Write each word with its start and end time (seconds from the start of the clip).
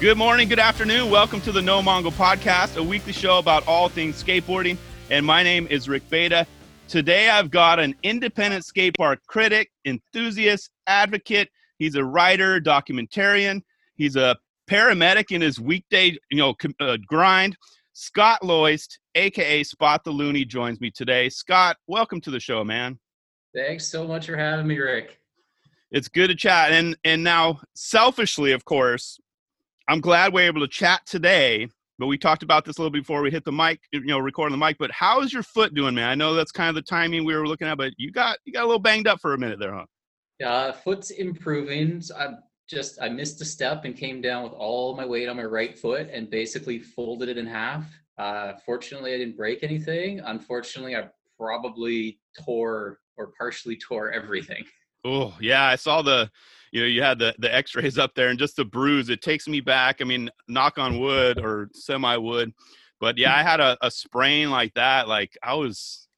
Good 0.00 0.16
morning, 0.16 0.48
good 0.48 0.58
afternoon. 0.58 1.10
Welcome 1.10 1.42
to 1.42 1.52
the 1.52 1.60
No 1.60 1.82
Mongo 1.82 2.10
Podcast, 2.10 2.78
a 2.78 2.82
weekly 2.82 3.12
show 3.12 3.38
about 3.38 3.68
all 3.68 3.90
things 3.90 4.24
skateboarding. 4.24 4.78
And 5.10 5.26
my 5.26 5.42
name 5.42 5.66
is 5.68 5.90
Rick 5.90 6.08
Beta. 6.08 6.46
Today 6.88 7.28
I've 7.28 7.50
got 7.50 7.78
an 7.78 7.94
independent 8.02 8.64
skate 8.64 8.96
park 8.96 9.18
critic, 9.26 9.70
enthusiast, 9.84 10.70
advocate. 10.86 11.50
He's 11.78 11.96
a 11.96 12.04
writer, 12.04 12.62
documentarian. 12.62 13.60
He's 13.96 14.16
a 14.16 14.38
paramedic 14.70 15.32
in 15.32 15.42
his 15.42 15.60
weekday, 15.60 16.16
you 16.30 16.38
know, 16.38 16.54
uh, 16.80 16.96
grind. 17.06 17.54
Scott 17.92 18.42
Loist, 18.42 19.00
aka 19.16 19.62
Spot 19.62 20.02
the 20.02 20.12
Looney, 20.12 20.46
joins 20.46 20.80
me 20.80 20.90
today. 20.90 21.28
Scott, 21.28 21.76
welcome 21.88 22.22
to 22.22 22.30
the 22.30 22.40
show, 22.40 22.64
man. 22.64 22.98
Thanks 23.54 23.86
so 23.86 24.08
much 24.08 24.24
for 24.24 24.36
having 24.38 24.66
me, 24.66 24.78
Rick. 24.78 25.20
It's 25.90 26.08
good 26.08 26.28
to 26.28 26.34
chat. 26.34 26.72
And 26.72 26.96
and 27.04 27.22
now, 27.22 27.60
selfishly, 27.74 28.52
of 28.52 28.64
course, 28.64 29.20
I'm 29.90 30.00
glad 30.00 30.32
we're 30.32 30.46
able 30.46 30.60
to 30.60 30.68
chat 30.68 31.04
today. 31.04 31.68
But 31.98 32.06
we 32.06 32.16
talked 32.16 32.44
about 32.44 32.64
this 32.64 32.78
a 32.78 32.80
little 32.80 32.92
before 32.92 33.22
we 33.22 33.30
hit 33.32 33.44
the 33.44 33.50
mic, 33.50 33.80
you 33.92 34.04
know, 34.04 34.20
recording 34.20 34.56
the 34.56 34.64
mic. 34.64 34.78
But 34.78 34.92
how 34.92 35.20
is 35.20 35.32
your 35.32 35.42
foot 35.42 35.74
doing, 35.74 35.96
man? 35.96 36.08
I 36.08 36.14
know 36.14 36.32
that's 36.32 36.52
kind 36.52 36.68
of 36.68 36.76
the 36.76 36.82
timing 36.82 37.24
we 37.24 37.34
were 37.34 37.46
looking 37.46 37.66
at, 37.66 37.76
but 37.76 37.92
you 37.96 38.12
got 38.12 38.38
you 38.44 38.52
got 38.52 38.62
a 38.62 38.66
little 38.66 38.78
banged 38.78 39.08
up 39.08 39.20
for 39.20 39.34
a 39.34 39.38
minute 39.38 39.58
there, 39.58 39.74
huh? 39.74 39.86
Yeah, 40.38 40.70
foot's 40.70 41.10
improving. 41.10 42.00
So 42.00 42.14
I 42.14 42.28
just 42.68 43.02
I 43.02 43.08
missed 43.08 43.40
a 43.40 43.44
step 43.44 43.84
and 43.84 43.96
came 43.96 44.20
down 44.20 44.44
with 44.44 44.52
all 44.52 44.96
my 44.96 45.04
weight 45.04 45.28
on 45.28 45.36
my 45.36 45.44
right 45.44 45.76
foot 45.76 46.08
and 46.10 46.30
basically 46.30 46.78
folded 46.78 47.28
it 47.28 47.36
in 47.36 47.46
half. 47.46 47.84
Uh, 48.16 48.52
fortunately, 48.64 49.12
I 49.12 49.18
didn't 49.18 49.36
break 49.36 49.64
anything. 49.64 50.20
Unfortunately, 50.20 50.94
I 50.94 51.08
probably 51.36 52.20
tore 52.44 53.00
or 53.16 53.32
partially 53.36 53.76
tore 53.76 54.12
everything. 54.12 54.64
Oh 55.04 55.34
yeah, 55.40 55.64
I 55.64 55.74
saw 55.74 56.00
the 56.00 56.30
you 56.72 56.80
know 56.80 56.86
you 56.86 57.02
had 57.02 57.18
the 57.18 57.34
the 57.38 57.52
x-rays 57.54 57.98
up 57.98 58.14
there 58.14 58.28
and 58.28 58.38
just 58.38 58.56
the 58.56 58.64
bruise 58.64 59.08
it 59.08 59.22
takes 59.22 59.48
me 59.48 59.60
back 59.60 59.96
i 60.00 60.04
mean 60.04 60.30
knock 60.48 60.78
on 60.78 60.98
wood 60.98 61.38
or 61.38 61.68
semi 61.72 62.16
wood 62.16 62.52
but 63.00 63.18
yeah 63.18 63.34
i 63.34 63.42
had 63.50 63.60
a, 63.60 63.76
a 63.82 63.90
sprain 63.90 64.50
like 64.50 64.72
that 64.74 65.08
like 65.08 65.36
i 65.42 65.54
was 65.54 66.08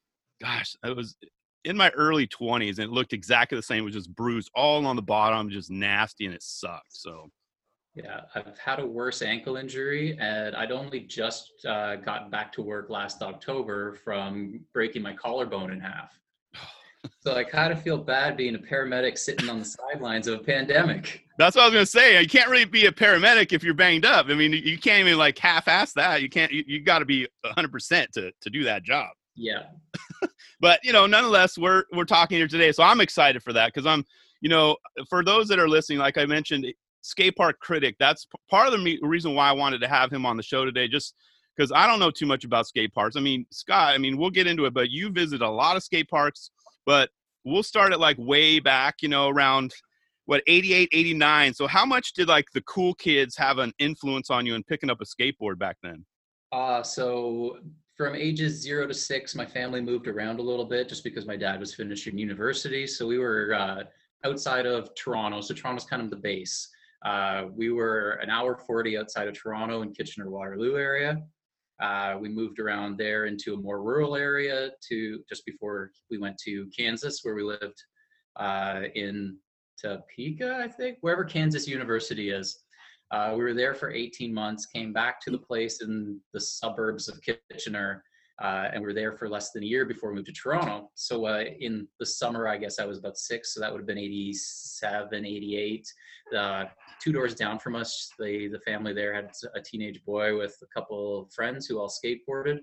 gosh 0.41 0.77
i 0.83 0.91
was 0.91 1.17
in 1.65 1.77
my 1.77 1.91
early 1.91 2.27
20s 2.27 2.79
and 2.79 2.81
it 2.81 2.91
looked 2.91 3.13
exactly 3.13 3.57
the 3.57 3.63
same 3.63 3.83
it 3.83 3.85
was 3.85 3.95
just 3.95 4.15
bruised 4.15 4.51
all 4.55 4.85
on 4.85 4.97
the 4.97 5.03
bottom 5.03 5.49
just 5.49 5.71
nasty 5.71 6.27
and 6.27 6.35
it 6.35 6.43
sucked 6.43 6.91
so. 6.91 7.31
Yeah 7.95 8.23
i've 8.35 8.59
had 8.59 8.81
a 8.81 8.87
worse 8.87 9.21
ankle 9.21 9.57
injury 9.57 10.17
and 10.19 10.57
i'd 10.57 10.73
only 10.73 11.01
just 11.01 11.53
uh, 11.69 11.97
got 11.97 12.31
back 12.31 12.51
to 12.55 12.63
work 12.63 12.89
last 12.89 13.23
october 13.23 13.93
from 13.93 14.61
breaking 14.73 15.03
my 15.03 15.13
collarbone 15.13 15.71
in 15.71 15.79
half 15.79 16.19
so 17.21 17.35
I 17.35 17.45
kind 17.45 17.73
of 17.73 17.83
feel 17.83 17.99
bad 17.99 18.37
being 18.37 18.55
a 18.55 18.59
paramedic 18.59 19.19
sitting 19.19 19.49
on 19.49 19.59
the 19.59 19.65
sidelines 19.65 20.29
of 20.29 20.41
a 20.41 20.43
pandemic. 20.43 21.25
That's 21.39 21.57
what 21.57 21.63
I 21.63 21.67
was 21.67 21.75
gonna 21.75 21.87
say. 21.87 22.21
You 22.21 22.29
can't 22.29 22.51
really 22.51 22.65
be 22.65 22.87
a 22.87 22.93
paramedic 22.93 23.53
if 23.53 23.65
you're 23.65 23.75
banged 23.75 24.05
up. 24.05 24.27
I 24.29 24.35
mean, 24.35 24.53
you 24.53 24.79
can't 24.79 25.01
even 25.01 25.19
like 25.19 25.39
half-ass 25.39 25.93
that. 25.95 26.23
You 26.23 26.29
can't. 26.29 26.53
You, 26.53 26.63
you 26.67 26.81
got 26.81 27.01
to 27.01 27.05
be 27.05 27.27
100 27.43 27.73
percent 27.73 28.13
to 28.15 28.33
to 28.41 28.51
do 28.51 28.65
that 28.65 28.83
job. 28.83 29.09
Yeah. 29.35 29.63
but 30.61 30.81
you 30.85 30.93
know, 30.93 31.07
nonetheless, 31.07 31.57
we're 31.59 31.85
we're 31.93 32.05
talking 32.05 32.39
here 32.39 32.49
today, 32.49 32.73
so 32.73 32.83
I'm 32.83 33.01
excited 33.01 33.43
for 33.43 33.53
that 33.53 33.73
because 33.73 33.87
I'm, 33.87 34.05
you 34.41 34.49
know, 34.49 34.77
for 35.09 35.25
those 35.25 35.49
that 35.49 35.59
are 35.59 35.69
listening, 35.69 35.99
like 35.99 36.19
I 36.19 36.27
mentioned, 36.27 36.67
skate 37.03 37.37
park 37.37 37.59
critic. 37.61 37.97
That's 37.99 38.27
part 38.51 38.73
of 38.73 38.73
the 38.73 38.99
reason 39.03 39.35
why 39.35 39.49
I 39.49 39.53
wanted 39.53 39.81
to 39.81 39.89
have 39.89 40.13
him 40.13 40.27
on 40.27 40.37
the 40.37 40.43
show 40.43 40.65
today. 40.65 40.89
Just 40.89 41.15
because 41.57 41.73
I 41.73 41.87
don't 41.87 41.99
know 41.99 42.11
too 42.11 42.27
much 42.27 42.45
about 42.45 42.67
skate 42.67 42.93
parks. 42.93 43.17
I 43.17 43.21
mean, 43.21 43.47
Scott. 43.51 43.95
I 43.95 43.99
mean, 43.99 44.17
we'll 44.17 44.31
get 44.31 44.47
into 44.47 44.65
it, 44.67 44.75
but 44.75 44.91
you 44.91 45.11
visit 45.11 45.43
a 45.43 45.51
lot 45.51 45.77
of 45.77 45.83
skate 45.83 46.09
parks 46.09 46.51
but 46.87 47.11
we'll 47.45 47.63
start 47.63 47.93
at 47.93 48.01
like 48.01 48.17
way 48.19 48.61
back, 48.61 48.97
you 49.03 49.09
know, 49.09 49.29
around 49.29 49.73
what 50.27 50.43
88, 50.47 50.89
89. 50.93 51.55
So 51.55 51.67
how 51.67 51.85
much 51.85 52.13
did 52.13 52.29
like 52.29 52.47
the 52.55 52.63
cool 52.63 52.95
kids 52.95 53.37
have 53.37 53.59
an 53.59 53.73
influence 53.79 54.31
on 54.31 54.47
you 54.47 54.55
in 54.55 54.63
picking 54.63 54.91
up 54.91 55.01
a 55.01 55.05
skateboard 55.05 55.59
back 55.59 55.77
then? 55.83 56.05
Uh, 56.53 56.83
so 56.83 57.59
from 57.97 58.15
ages 58.15 58.61
zero 58.61 58.87
to 58.87 58.95
six, 58.95 59.35
my 59.35 59.47
family 59.47 59.81
moved 59.81 60.07
around 60.07 60.39
a 60.39 60.43
little 60.43 60.65
bit 60.65 60.89
just 60.89 61.05
because 61.05 61.27
my 61.27 61.37
dad 61.37 61.59
was 61.59 61.75
finishing 61.75 62.19
university. 62.19 62.87
So 62.87 63.07
we 63.07 63.19
were 63.19 63.55
uh, 63.55 63.85
outside 64.25 64.67
of 64.67 64.95
Toronto. 64.95 65.41
So 65.41 65.55
Toronto's 65.55 65.87
kind 65.87 66.03
of 66.03 66.11
the 66.11 66.17
base. 66.17 66.69
Uh, 67.05 67.47
we 67.53 67.71
were 67.71 68.13
an 68.23 68.31
hour 68.31 68.57
40 68.57 68.97
outside 68.97 69.29
of 69.29 69.35
Toronto 69.35 69.83
in 69.83 69.93
Kitchener 69.93 70.31
Waterloo 70.31 70.77
area. 70.77 71.21
Uh, 71.83 72.17
we 72.21 72.29
moved 72.29 72.61
around 72.61 72.97
there 72.97 73.27
into 73.27 73.55
a 73.55 73.61
more 73.61 73.83
rural 73.83 74.15
area 74.15 74.71
to 74.89 75.19
just 75.29 75.45
before 75.45 75.91
we 76.11 76.17
went 76.17 76.39
to 76.39 76.71
Kansas, 76.77 77.21
where 77.23 77.35
we 77.35 77.43
lived 77.43 77.83
uh, 78.37 78.83
in 78.95 79.37
Topeka, 79.83 80.61
I 80.63 80.69
think, 80.69 80.99
wherever 81.01 81.25
Kansas 81.25 81.67
University 81.67 82.31
is. 82.31 82.61
Uh, 83.11 83.35
we 83.37 83.43
were 83.43 83.53
there 83.53 83.75
for 83.75 83.91
18 83.91 84.33
months, 84.33 84.67
came 84.67 84.93
back 84.93 85.21
to 85.23 85.31
the 85.33 85.39
place 85.39 85.83
in 85.83 86.21
the 86.33 86.41
suburbs 86.41 87.09
of 87.09 87.21
Kitchener, 87.21 88.05
uh, 88.41 88.69
and 88.73 88.81
we 88.81 88.87
were 88.87 88.95
there 88.95 89.13
for 89.13 89.29
less 89.29 89.51
than 89.51 89.63
a 89.63 89.67
year 89.67 89.85
before 89.85 90.11
we 90.11 90.17
moved 90.17 90.27
to 90.27 90.33
Toronto. 90.33 90.91
So 90.95 91.27
uh, 91.27 91.45
in 91.61 91.87
the 92.01 92.07
summer, 92.07 92.49
I 92.49 92.57
guess 92.57 92.79
I 92.79 92.85
was 92.85 92.99
about 92.99 93.19
six, 93.19 93.55
so 93.55 93.61
that 93.61 93.71
would 93.71 93.81
have 93.81 93.87
been 93.87 93.99
87, 93.99 95.25
88. 95.25 95.93
Uh, 96.37 96.65
two 97.03 97.13
doors 97.13 97.35
down 97.35 97.59
from 97.59 97.77
us, 97.77 98.11
the 98.19 98.49
the 98.49 98.61
family 98.61 98.95
there 98.95 99.15
had 99.15 99.31
a 99.55 99.61
teenage 99.61 100.03
boy 100.05 100.37
with 100.37 100.57
a 100.63 100.67
couple 100.75 101.21
of 101.21 101.33
friends 101.33 101.67
who 101.67 101.79
all 101.79 101.91
skateboarded, 101.91 102.61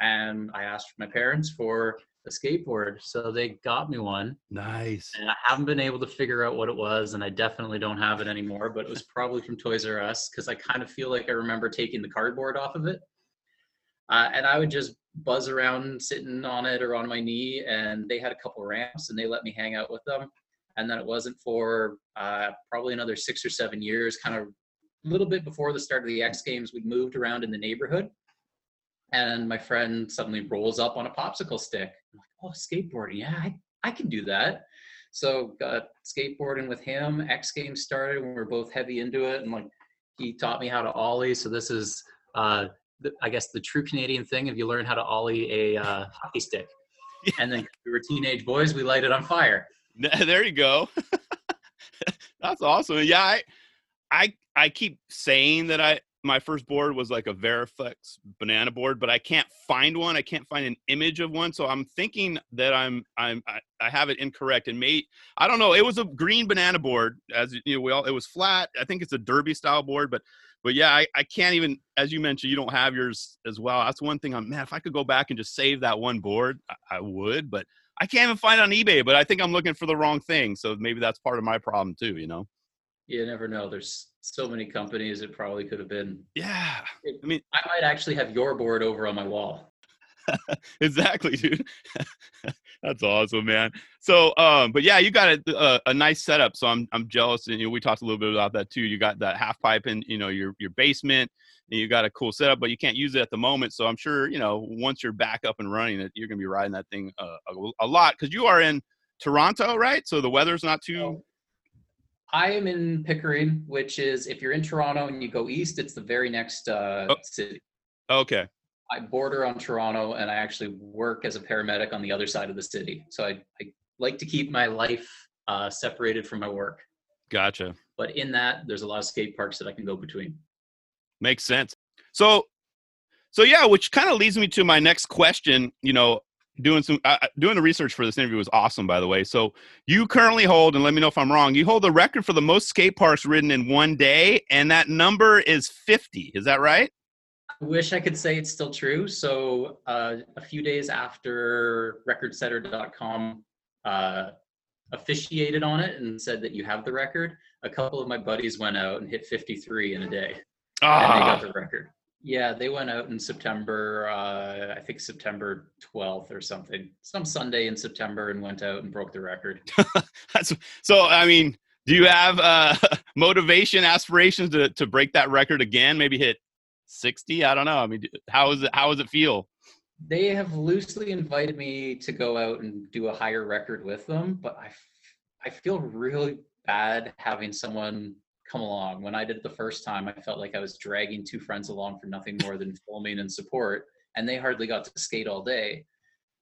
and 0.00 0.50
I 0.54 0.64
asked 0.64 0.94
my 0.98 1.06
parents 1.06 1.50
for 1.50 1.98
a 2.26 2.30
skateboard, 2.30 2.96
so 3.00 3.30
they 3.30 3.50
got 3.64 3.90
me 3.90 3.98
one. 3.98 4.36
Nice. 4.50 5.12
And 5.18 5.30
I 5.30 5.34
haven't 5.44 5.66
been 5.66 5.80
able 5.80 6.00
to 6.00 6.06
figure 6.06 6.44
out 6.44 6.56
what 6.56 6.68
it 6.68 6.76
was, 6.76 7.14
and 7.14 7.22
I 7.22 7.28
definitely 7.28 7.78
don't 7.78 7.98
have 7.98 8.20
it 8.20 8.26
anymore. 8.26 8.70
But 8.70 8.86
it 8.86 8.90
was 8.90 9.02
probably 9.02 9.42
from 9.42 9.56
Toys 9.56 9.86
R 9.86 10.00
Us 10.00 10.28
because 10.28 10.48
I 10.48 10.54
kind 10.54 10.82
of 10.82 10.90
feel 10.90 11.10
like 11.10 11.28
I 11.28 11.32
remember 11.32 11.68
taking 11.68 12.02
the 12.02 12.08
cardboard 12.08 12.56
off 12.56 12.74
of 12.74 12.86
it, 12.86 13.00
uh, 14.10 14.28
and 14.32 14.46
I 14.46 14.58
would 14.58 14.70
just 14.70 14.96
buzz 15.16 15.48
around 15.48 16.00
sitting 16.00 16.44
on 16.44 16.66
it 16.66 16.82
or 16.82 16.94
on 16.94 17.08
my 17.08 17.20
knee, 17.20 17.64
and 17.66 18.08
they 18.08 18.18
had 18.18 18.32
a 18.32 18.36
couple 18.42 18.64
ramps, 18.64 19.10
and 19.10 19.18
they 19.18 19.26
let 19.26 19.44
me 19.44 19.54
hang 19.56 19.74
out 19.74 19.90
with 19.90 20.02
them. 20.06 20.30
And 20.76 20.90
then 20.90 20.98
it 20.98 21.06
wasn't 21.06 21.36
for 21.42 21.96
uh, 22.16 22.50
probably 22.70 22.94
another 22.94 23.16
six 23.16 23.44
or 23.44 23.50
seven 23.50 23.80
years 23.80 24.16
kind 24.16 24.36
of 24.36 24.48
a 25.04 25.08
little 25.08 25.26
bit 25.26 25.44
before 25.44 25.72
the 25.72 25.80
start 25.80 26.02
of 26.02 26.08
the 26.08 26.22
x 26.22 26.42
games 26.42 26.72
we 26.72 26.82
moved 26.82 27.14
around 27.14 27.44
in 27.44 27.50
the 27.50 27.58
neighborhood. 27.58 28.08
And 29.12 29.48
my 29.48 29.58
friend 29.58 30.10
suddenly 30.10 30.40
rolls 30.40 30.78
up 30.78 30.96
on 30.96 31.06
a 31.06 31.10
popsicle 31.10 31.60
stick. 31.60 31.92
I'm 32.12 32.18
like 32.18 32.28
oh 32.42 32.50
skateboarding 32.50 33.18
yeah 33.18 33.34
I, 33.36 33.54
I 33.84 33.90
can 33.90 34.08
do 34.08 34.24
that. 34.24 34.64
So 35.12 35.54
got 35.60 35.88
skateboarding 36.04 36.68
with 36.68 36.80
him. 36.80 37.20
X 37.30 37.52
games 37.52 37.82
started 37.82 38.20
when 38.20 38.30
we 38.30 38.34
were 38.34 38.44
both 38.44 38.72
heavy 38.72 38.98
into 38.98 39.24
it 39.24 39.42
and 39.42 39.52
like 39.52 39.68
he 40.18 40.32
taught 40.32 40.60
me 40.60 40.68
how 40.68 40.82
to 40.82 40.90
ollie 40.92 41.34
so 41.34 41.48
this 41.48 41.70
is 41.70 42.02
uh, 42.34 42.66
the, 43.04 43.12
i 43.22 43.28
guess 43.28 43.48
the 43.52 43.60
true 43.60 43.84
canadian 43.84 44.24
thing 44.24 44.48
if 44.48 44.56
you 44.56 44.66
learn 44.66 44.84
how 44.84 44.94
to 44.94 45.02
ollie 45.02 45.50
a 45.52 45.80
uh, 45.80 46.06
hockey 46.12 46.40
stick 46.40 46.66
and 47.38 47.50
then 47.52 47.66
we 47.86 47.92
were 47.92 48.00
teenage 48.00 48.44
boys 48.44 48.74
we 48.74 48.82
light 48.82 49.04
it 49.04 49.12
on 49.12 49.22
fire 49.22 49.68
there 50.24 50.44
you 50.44 50.52
go. 50.52 50.88
That's 52.40 52.62
awesome. 52.62 52.98
Yeah, 53.04 53.22
I, 53.22 53.42
I, 54.10 54.34
I 54.56 54.68
keep 54.68 54.98
saying 55.08 55.68
that 55.68 55.80
I 55.80 56.00
my 56.26 56.38
first 56.38 56.66
board 56.66 56.96
was 56.96 57.10
like 57.10 57.26
a 57.26 57.34
Variflex 57.34 58.18
banana 58.40 58.70
board, 58.70 58.98
but 58.98 59.10
I 59.10 59.18
can't 59.18 59.46
find 59.68 59.94
one. 59.94 60.16
I 60.16 60.22
can't 60.22 60.48
find 60.48 60.64
an 60.64 60.74
image 60.88 61.20
of 61.20 61.30
one, 61.30 61.52
so 61.52 61.66
I'm 61.66 61.84
thinking 61.84 62.38
that 62.52 62.72
I'm 62.72 63.04
I'm 63.18 63.42
I, 63.46 63.60
I 63.80 63.90
have 63.90 64.08
it 64.08 64.18
incorrect. 64.18 64.68
And 64.68 64.80
mate, 64.80 65.06
I 65.36 65.46
don't 65.46 65.58
know. 65.58 65.74
It 65.74 65.84
was 65.84 65.98
a 65.98 66.04
green 66.04 66.48
banana 66.48 66.78
board, 66.78 67.20
as 67.34 67.54
you 67.64 67.76
know. 67.76 67.80
We 67.82 67.92
all 67.92 68.04
it 68.04 68.10
was 68.10 68.26
flat. 68.26 68.70
I 68.80 68.84
think 68.84 69.02
it's 69.02 69.12
a 69.12 69.18
derby 69.18 69.54
style 69.54 69.82
board, 69.82 70.10
but 70.10 70.22
but 70.64 70.74
yeah, 70.74 70.90
I, 70.90 71.06
I 71.14 71.22
can't 71.22 71.54
even 71.54 71.78
as 71.96 72.12
you 72.12 72.18
mentioned, 72.18 72.50
you 72.50 72.56
don't 72.56 72.72
have 72.72 72.94
yours 72.94 73.38
as 73.46 73.60
well. 73.60 73.84
That's 73.84 74.02
one 74.02 74.18
thing. 74.18 74.34
I'm 74.34 74.48
man, 74.48 74.62
if 74.62 74.72
I 74.72 74.80
could 74.80 74.92
go 74.92 75.04
back 75.04 75.30
and 75.30 75.38
just 75.38 75.54
save 75.54 75.80
that 75.80 75.98
one 76.00 76.18
board, 76.18 76.58
I, 76.68 76.96
I 76.96 77.00
would. 77.00 77.50
But 77.50 77.66
I 78.00 78.06
can't 78.06 78.24
even 78.24 78.36
find 78.36 78.60
it 78.60 78.64
on 78.64 78.70
eBay, 78.70 79.04
but 79.04 79.14
I 79.14 79.22
think 79.22 79.40
I'm 79.40 79.52
looking 79.52 79.74
for 79.74 79.86
the 79.86 79.96
wrong 79.96 80.20
thing. 80.20 80.56
So 80.56 80.74
maybe 80.78 80.98
that's 80.98 81.18
part 81.18 81.38
of 81.38 81.44
my 81.44 81.58
problem 81.58 81.94
too, 81.98 82.16
you 82.16 82.26
know? 82.26 82.48
You 83.06 83.24
never 83.26 83.46
know. 83.46 83.68
There's 83.68 84.08
so 84.22 84.48
many 84.48 84.64
companies 84.66 85.20
it 85.20 85.32
probably 85.32 85.64
could 85.64 85.78
have 85.78 85.88
been. 85.88 86.20
Yeah. 86.34 86.80
I 87.06 87.26
mean, 87.26 87.42
I 87.52 87.60
might 87.68 87.86
actually 87.86 88.16
have 88.16 88.32
your 88.32 88.54
board 88.54 88.82
over 88.82 89.06
on 89.06 89.14
my 89.14 89.26
wall. 89.26 89.73
exactly, 90.80 91.36
dude. 91.36 91.66
That's 92.82 93.02
awesome, 93.02 93.46
man. 93.46 93.72
So, 94.00 94.34
um, 94.36 94.72
but 94.72 94.82
yeah, 94.82 94.98
you 94.98 95.10
got 95.10 95.28
a, 95.28 95.56
a, 95.56 95.80
a, 95.86 95.94
nice 95.94 96.22
setup. 96.22 96.56
So 96.56 96.66
I'm 96.66 96.86
I'm 96.92 97.08
jealous, 97.08 97.46
and 97.46 97.58
you 97.58 97.66
know, 97.66 97.70
we 97.70 97.80
talked 97.80 98.02
a 98.02 98.04
little 98.04 98.18
bit 98.18 98.32
about 98.32 98.52
that 98.54 98.70
too. 98.70 98.82
You 98.82 98.98
got 98.98 99.18
that 99.20 99.36
half 99.36 99.58
pipe 99.60 99.86
in, 99.86 100.02
you 100.06 100.18
know, 100.18 100.28
your 100.28 100.54
your 100.58 100.70
basement 100.70 101.30
and 101.70 101.80
you 101.80 101.88
got 101.88 102.04
a 102.04 102.10
cool 102.10 102.32
setup, 102.32 102.60
but 102.60 102.70
you 102.70 102.76
can't 102.76 102.96
use 102.96 103.14
it 103.14 103.20
at 103.20 103.30
the 103.30 103.36
moment. 103.36 103.72
So 103.72 103.86
I'm 103.86 103.96
sure 103.96 104.28
you 104.28 104.38
know 104.38 104.66
once 104.68 105.02
you're 105.02 105.12
back 105.12 105.40
up 105.46 105.56
and 105.58 105.70
running, 105.70 106.00
it 106.00 106.12
you're 106.14 106.28
gonna 106.28 106.38
be 106.38 106.46
riding 106.46 106.72
that 106.72 106.86
thing 106.90 107.12
uh, 107.18 107.36
a, 107.48 107.70
a, 107.80 107.86
lot 107.86 108.14
because 108.18 108.34
you 108.34 108.46
are 108.46 108.60
in 108.60 108.82
Toronto, 109.20 109.76
right? 109.76 110.06
So 110.06 110.20
the 110.20 110.30
weather's 110.30 110.64
not 110.64 110.82
too. 110.82 111.22
I 112.32 112.50
am 112.50 112.66
in 112.66 113.04
Pickering, 113.04 113.62
which 113.66 113.98
is 113.98 114.26
if 114.26 114.42
you're 114.42 114.52
in 114.52 114.62
Toronto 114.62 115.06
and 115.06 115.22
you 115.22 115.30
go 115.30 115.48
east, 115.48 115.78
it's 115.78 115.94
the 115.94 116.00
very 116.00 116.28
next 116.28 116.68
uh, 116.68 117.06
oh. 117.08 117.16
city. 117.22 117.62
Okay. 118.10 118.46
I 118.90 119.00
border 119.00 119.44
on 119.44 119.58
Toronto, 119.58 120.14
and 120.14 120.30
I 120.30 120.34
actually 120.34 120.76
work 120.78 121.24
as 121.24 121.36
a 121.36 121.40
paramedic 121.40 121.92
on 121.92 122.02
the 122.02 122.12
other 122.12 122.26
side 122.26 122.50
of 122.50 122.56
the 122.56 122.62
city. 122.62 123.06
So 123.10 123.24
I, 123.24 123.40
I 123.60 123.72
like 123.98 124.18
to 124.18 124.26
keep 124.26 124.50
my 124.50 124.66
life 124.66 125.08
uh, 125.48 125.70
separated 125.70 126.26
from 126.26 126.40
my 126.40 126.48
work. 126.48 126.82
Gotcha. 127.30 127.74
But 127.96 128.16
in 128.16 128.30
that, 128.32 128.66
there's 128.66 128.82
a 128.82 128.86
lot 128.86 128.98
of 128.98 129.04
skate 129.04 129.36
parks 129.36 129.58
that 129.58 129.66
I 129.68 129.72
can 129.72 129.84
go 129.84 129.96
between. 129.96 130.36
Makes 131.20 131.44
sense. 131.44 131.74
So, 132.12 132.44
so 133.30 133.42
yeah, 133.42 133.64
which 133.66 133.90
kind 133.90 134.08
of 134.08 134.18
leads 134.18 134.36
me 134.36 134.48
to 134.48 134.64
my 134.64 134.78
next 134.78 135.06
question. 135.06 135.72
You 135.82 135.92
know, 135.92 136.20
doing 136.60 136.82
some 136.82 137.00
uh, 137.04 137.18
doing 137.38 137.56
the 137.56 137.62
research 137.62 137.94
for 137.94 138.04
this 138.04 138.18
interview 138.18 138.36
was 138.36 138.48
awesome, 138.52 138.86
by 138.86 139.00
the 139.00 139.08
way. 139.08 139.24
So, 139.24 139.54
you 139.86 140.06
currently 140.06 140.44
hold, 140.44 140.74
and 140.74 140.84
let 140.84 140.94
me 140.94 141.00
know 141.00 141.08
if 141.08 141.18
I'm 141.18 141.32
wrong. 141.32 141.54
You 141.54 141.64
hold 141.64 141.82
the 141.82 141.90
record 141.90 142.24
for 142.26 142.32
the 142.32 142.42
most 142.42 142.68
skate 142.68 142.96
parks 142.96 143.24
ridden 143.24 143.50
in 143.50 143.68
one 143.68 143.96
day, 143.96 144.44
and 144.50 144.70
that 144.70 144.88
number 144.88 145.40
is 145.40 145.68
50. 145.68 146.32
Is 146.34 146.44
that 146.44 146.60
right? 146.60 146.92
I 147.50 147.64
wish 147.64 147.92
I 147.92 148.00
could 148.00 148.16
say 148.16 148.36
it's 148.36 148.50
still 148.50 148.70
true. 148.70 149.06
So, 149.06 149.78
uh, 149.86 150.16
a 150.36 150.40
few 150.40 150.62
days 150.62 150.88
after 150.88 151.98
RecordSetter.com 152.08 153.44
uh, 153.84 154.30
officiated 154.92 155.62
on 155.62 155.80
it 155.80 156.00
and 156.00 156.20
said 156.20 156.40
that 156.42 156.52
you 156.52 156.64
have 156.64 156.84
the 156.84 156.92
record, 156.92 157.36
a 157.62 157.70
couple 157.70 158.00
of 158.00 158.08
my 158.08 158.18
buddies 158.18 158.58
went 158.58 158.76
out 158.76 159.00
and 159.00 159.10
hit 159.10 159.26
53 159.26 159.94
in 159.94 160.02
a 160.02 160.10
day, 160.10 160.34
and 160.82 161.12
they 161.12 161.18
got 161.18 161.38
Ah, 161.38 161.40
the 161.40 161.52
record. 161.52 161.90
Yeah, 162.22 162.54
they 162.54 162.70
went 162.70 162.88
out 162.88 163.08
in 163.08 163.18
September, 163.18 164.08
uh, 164.08 164.74
I 164.76 164.80
think 164.80 164.98
September 165.00 165.70
12th 165.94 166.30
or 166.30 166.40
something, 166.40 166.88
some 167.02 167.24
Sunday 167.24 167.66
in 167.66 167.76
September, 167.76 168.30
and 168.30 168.40
went 168.40 168.62
out 168.62 168.82
and 168.82 168.90
broke 168.90 169.12
the 169.12 169.20
record. 169.20 169.60
that's, 170.34 170.54
so, 170.82 171.06
I 171.06 171.26
mean, 171.26 171.56
do 171.86 171.94
you 171.94 172.06
have 172.06 172.38
uh, 172.40 172.74
motivation, 173.16 173.84
aspirations 173.84 174.50
to 174.50 174.70
to 174.70 174.86
break 174.86 175.12
that 175.12 175.30
record 175.30 175.60
again? 175.60 175.98
Maybe 175.98 176.18
hit 176.18 176.38
60? 176.86 177.44
I 177.44 177.54
don't 177.54 177.64
know. 177.64 177.78
I 177.78 177.86
mean, 177.86 178.02
how 178.28 178.50
is 178.52 178.62
it? 178.62 178.70
How 178.72 178.90
does 178.90 179.00
it 179.00 179.08
feel? 179.08 179.48
They 180.06 180.34
have 180.34 180.54
loosely 180.54 181.12
invited 181.12 181.56
me 181.56 181.94
to 181.96 182.12
go 182.12 182.36
out 182.36 182.60
and 182.60 182.90
do 182.90 183.08
a 183.08 183.14
higher 183.14 183.46
record 183.46 183.84
with 183.84 184.06
them, 184.06 184.38
but 184.42 184.58
I, 184.58 184.70
I 185.46 185.50
feel 185.50 185.78
really 185.78 186.38
bad 186.66 187.12
having 187.18 187.52
someone 187.52 188.14
come 188.50 188.60
along. 188.60 189.02
When 189.02 189.14
I 189.14 189.24
did 189.24 189.36
it 189.36 189.42
the 189.42 189.50
first 189.50 189.84
time, 189.84 190.08
I 190.08 190.12
felt 190.12 190.38
like 190.38 190.54
I 190.54 190.60
was 190.60 190.78
dragging 190.78 191.24
two 191.24 191.40
friends 191.40 191.68
along 191.68 192.00
for 192.00 192.06
nothing 192.06 192.38
more 192.42 192.56
than 192.56 192.74
filming 192.86 193.18
and 193.18 193.32
support, 193.32 193.86
and 194.16 194.28
they 194.28 194.36
hardly 194.36 194.66
got 194.66 194.84
to 194.84 194.92
skate 194.96 195.28
all 195.28 195.42
day. 195.42 195.84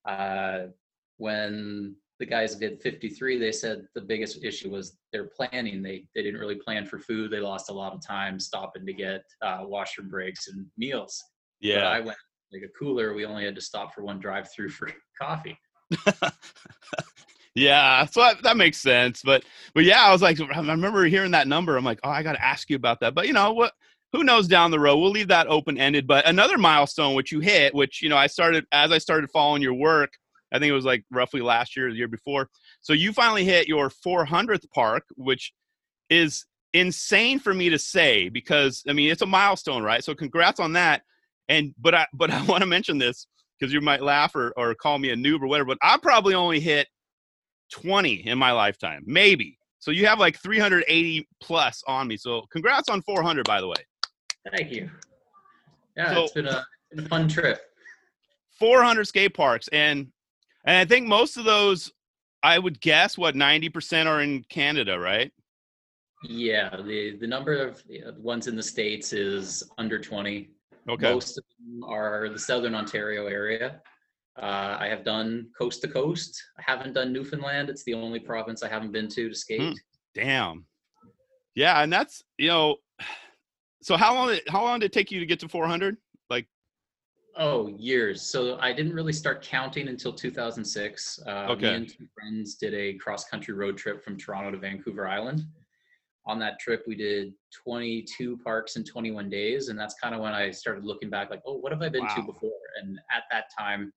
Uh, 0.05 0.67
when 1.19 1.94
the 2.23 2.27
guys 2.27 2.55
did 2.55 2.81
53, 2.81 3.37
they 3.37 3.51
said 3.51 3.85
the 3.97 4.01
biggest 4.01 4.45
issue 4.45 4.71
was 4.71 4.97
their 5.13 5.25
planning. 5.25 5.83
They 5.83 6.05
they 6.15 6.23
didn't 6.23 6.39
really 6.39 6.55
plan 6.55 6.87
for 6.87 7.01
food. 7.01 7.33
They 7.33 7.41
lost 7.41 7.69
a 7.69 7.73
lot 7.73 7.95
of 7.95 8.07
time 8.07 8.39
stopping 8.39 8.87
to 8.87 8.93
get 8.93 9.25
uh, 9.45 9.63
washroom 9.63 10.09
breaks 10.09 10.47
and 10.47 10.65
meals. 10.79 11.21
But 11.61 11.69
Yeah. 11.69 11.89
I 11.89 11.99
went 11.99 12.17
like 12.53 12.63
a 12.63 12.79
cooler. 12.79 13.13
We 13.13 13.25
only 13.25 13.45
had 13.45 13.57
to 13.57 13.61
stop 13.61 13.93
for 13.93 14.05
one 14.05 14.21
drive 14.21 14.49
through 14.55 14.69
for 14.69 14.89
coffee. 15.21 15.59
yeah, 17.57 18.07
so 18.07 18.21
that, 18.21 18.41
that 18.45 18.57
makes 18.57 18.81
sense. 18.81 19.23
But 19.25 19.43
but 19.75 19.83
yeah, 19.83 20.05
I 20.05 20.13
was 20.13 20.23
like, 20.23 20.41
I 20.41 20.61
remember 20.61 21.05
hearing 21.07 21.33
that 21.33 21.49
number. 21.49 21.77
I'm 21.77 21.85
like, 21.85 21.99
oh, 22.05 22.11
I 22.11 22.23
got 22.23 22.35
to 22.35 22.45
ask 22.45 22.71
you 22.71 22.77
about 22.77 23.01
that. 23.01 23.17
But 23.17 23.27
you 23.27 23.33
know 23.33 23.53
what? 23.53 23.73
Who 24.13 24.23
knows 24.23 24.47
down 24.47 24.71
the 24.71 24.79
road? 24.79 24.99
We'll 24.99 25.11
leave 25.11 25.27
that 25.29 25.49
open 25.49 25.77
ended. 25.77 26.07
But 26.07 26.29
another 26.29 26.57
milestone 26.57 27.17
which 27.17 27.33
you 27.33 27.41
hit, 27.41 27.75
which 27.75 28.01
you 28.01 28.09
know, 28.09 28.17
I 28.17 28.29
started 28.29 28.65
as 28.71 28.93
I 28.93 28.99
started 28.99 29.29
following 29.33 29.61
your 29.61 29.75
work. 29.75 30.13
I 30.53 30.59
think 30.59 30.71
it 30.71 30.75
was 30.75 30.85
like 30.85 31.05
roughly 31.11 31.41
last 31.41 31.77
year, 31.77 31.89
or 31.89 31.91
the 31.91 31.97
year 31.97 32.09
before. 32.09 32.49
So 32.81 32.93
you 32.93 33.13
finally 33.13 33.45
hit 33.45 33.69
your 33.69 33.91
400th 33.91 34.69
park, 34.75 35.05
which 35.17 35.53
is 36.11 36.45
insane 36.75 37.39
for 37.39 37.53
me 37.53 37.69
to 37.69 37.79
say 37.79 38.29
because 38.29 38.83
I 38.89 38.93
mean 38.93 39.11
it's 39.11 39.23
a 39.23 39.27
milestone, 39.27 39.83
right? 39.83 40.03
So 40.03 40.15
congrats 40.15 40.61
on 40.61 40.73
that. 40.75 41.03
And 41.49 41.75
but 41.79 41.95
I 41.95 42.07
but 42.15 42.31
I 42.31 42.43
want 42.45 42.63
to 42.63 42.67
mention 42.67 42.99
this 42.99 43.27
because 43.59 43.73
you 43.73 43.81
might 43.81 44.03
laugh 44.03 44.35
or, 44.35 44.53
or 44.57 44.75
call 44.75 44.99
me 44.99 45.11
a 45.11 45.17
noob 45.17 45.41
or 45.43 45.47
whatever, 45.47 45.69
but 45.69 45.79
I 45.83 45.97
probably 45.97 46.35
only 46.35 46.59
hit 46.61 46.89
20 47.73 48.27
in 48.27 48.37
my 48.39 48.53
lifetime, 48.53 49.03
maybe. 49.07 49.57
So 49.79 49.91
you 49.91 50.07
have 50.07 50.19
like 50.19 50.41
380 50.43 51.29
plus 51.41 51.83
on 51.87 52.09
me. 52.09 52.17
So 52.17 52.43
congrats 52.53 52.89
on 52.89 53.03
400, 53.03 53.47
by 53.47 53.61
the 53.61 53.69
way. 53.69 53.77
Thank 54.57 54.73
you. 54.73 54.91
Yeah, 55.97 56.15
So- 56.15 56.25
it's 56.25 56.33
been 56.33 56.47
a, 56.47 56.65
been 56.91 57.05
a 57.05 57.09
fun 57.09 57.29
trip. 57.29 57.61
400 58.59 59.07
skate 59.07 59.35
parks, 59.35 59.69
and 59.73 60.09
and 60.64 60.76
I 60.76 60.85
think 60.85 61.06
most 61.06 61.37
of 61.37 61.44
those, 61.44 61.93
I 62.43 62.59
would 62.59 62.81
guess, 62.81 63.19
what 63.19 63.35
90% 63.35 64.06
are 64.06 64.23
in 64.23 64.44
Canada, 64.49 64.99
right? 64.99 65.32
Yeah, 66.25 66.70
the 66.82 67.17
the 67.17 67.26
number 67.26 67.56
of 67.56 67.82
ones 68.17 68.47
in 68.47 68.55
the 68.55 68.62
states 68.62 69.12
is 69.12 69.62
under 69.79 69.99
20. 69.99 70.50
Okay. 70.88 71.12
Most 71.12 71.38
of 71.38 71.44
them 71.59 71.82
are 71.85 72.29
the 72.29 72.38
southern 72.38 72.75
Ontario 72.75 73.26
area. 73.26 73.81
Uh, 74.41 74.76
I 74.79 74.87
have 74.87 75.05
done 75.05 75.49
coast 75.56 75.82
to 75.82 75.88
coast. 75.88 76.43
I 76.59 76.62
haven't 76.65 76.94
done 76.94 77.12
Newfoundland. 77.12 77.69
It's 77.69 77.85
the 77.85 77.94
only 77.94 78.19
province 78.19 78.62
I 78.62 78.69
haven't 78.69 78.93
been 78.93 79.08
to 79.08 79.29
to 79.29 79.35
skate. 79.35 79.61
Hmm. 79.61 79.73
Damn. 80.15 80.67
Yeah, 81.55 81.82
and 81.82 81.93
that's 81.93 82.23
you 82.38 82.49
know. 82.49 82.76
So 83.85 83.97
how 83.97 84.15
long? 84.15 84.29
Did, 84.29 84.43
how 84.49 84.62
long 84.62 84.79
did 84.79 84.87
it 84.87 84.93
take 84.93 85.11
you 85.11 85.19
to 85.19 85.26
get 85.26 85.41
to 85.41 85.49
400? 85.49 85.97
Like, 85.97 85.99
Oh, 87.37 87.69
years. 87.69 88.23
So 88.23 88.58
I 88.61 88.73
didn't 88.73 88.93
really 88.93 89.12
start 89.12 89.43
counting 89.43 89.88
until 89.88 90.12
2006. 90.12 91.20
Uh, 91.26 91.46
Okay. 91.50 91.70
Me 91.70 91.75
and 91.76 91.88
two 91.88 92.06
friends 92.14 92.56
did 92.56 92.75
a 92.75 92.94
cross 92.94 93.25
country 93.25 93.55
road 93.55 93.76
trip 93.76 94.05
from 94.05 94.17
Toronto 94.19 94.50
to 94.50 94.58
Vancouver 94.58 95.08
Island. 95.08 95.43
On 96.26 96.38
that 96.38 96.58
trip, 96.61 96.84
we 96.87 96.94
did 96.94 97.32
22 97.64 98.37
parks 98.44 98.76
in 98.76 98.84
21 98.84 99.29
days. 99.29 99.69
And 99.69 99.79
that's 99.79 99.94
kind 99.94 100.14
of 100.14 100.20
when 100.20 100.32
I 100.34 100.50
started 100.50 100.84
looking 100.84 101.11
back, 101.11 101.31
like, 101.31 101.43
oh, 101.46 101.56
what 101.56 101.73
have 101.73 101.82
I 101.82 101.88
been 101.88 102.06
to 102.06 102.23
before? 102.23 102.50
And 102.81 102.99
at 103.11 103.25
that 103.31 103.46
time, 103.58 103.93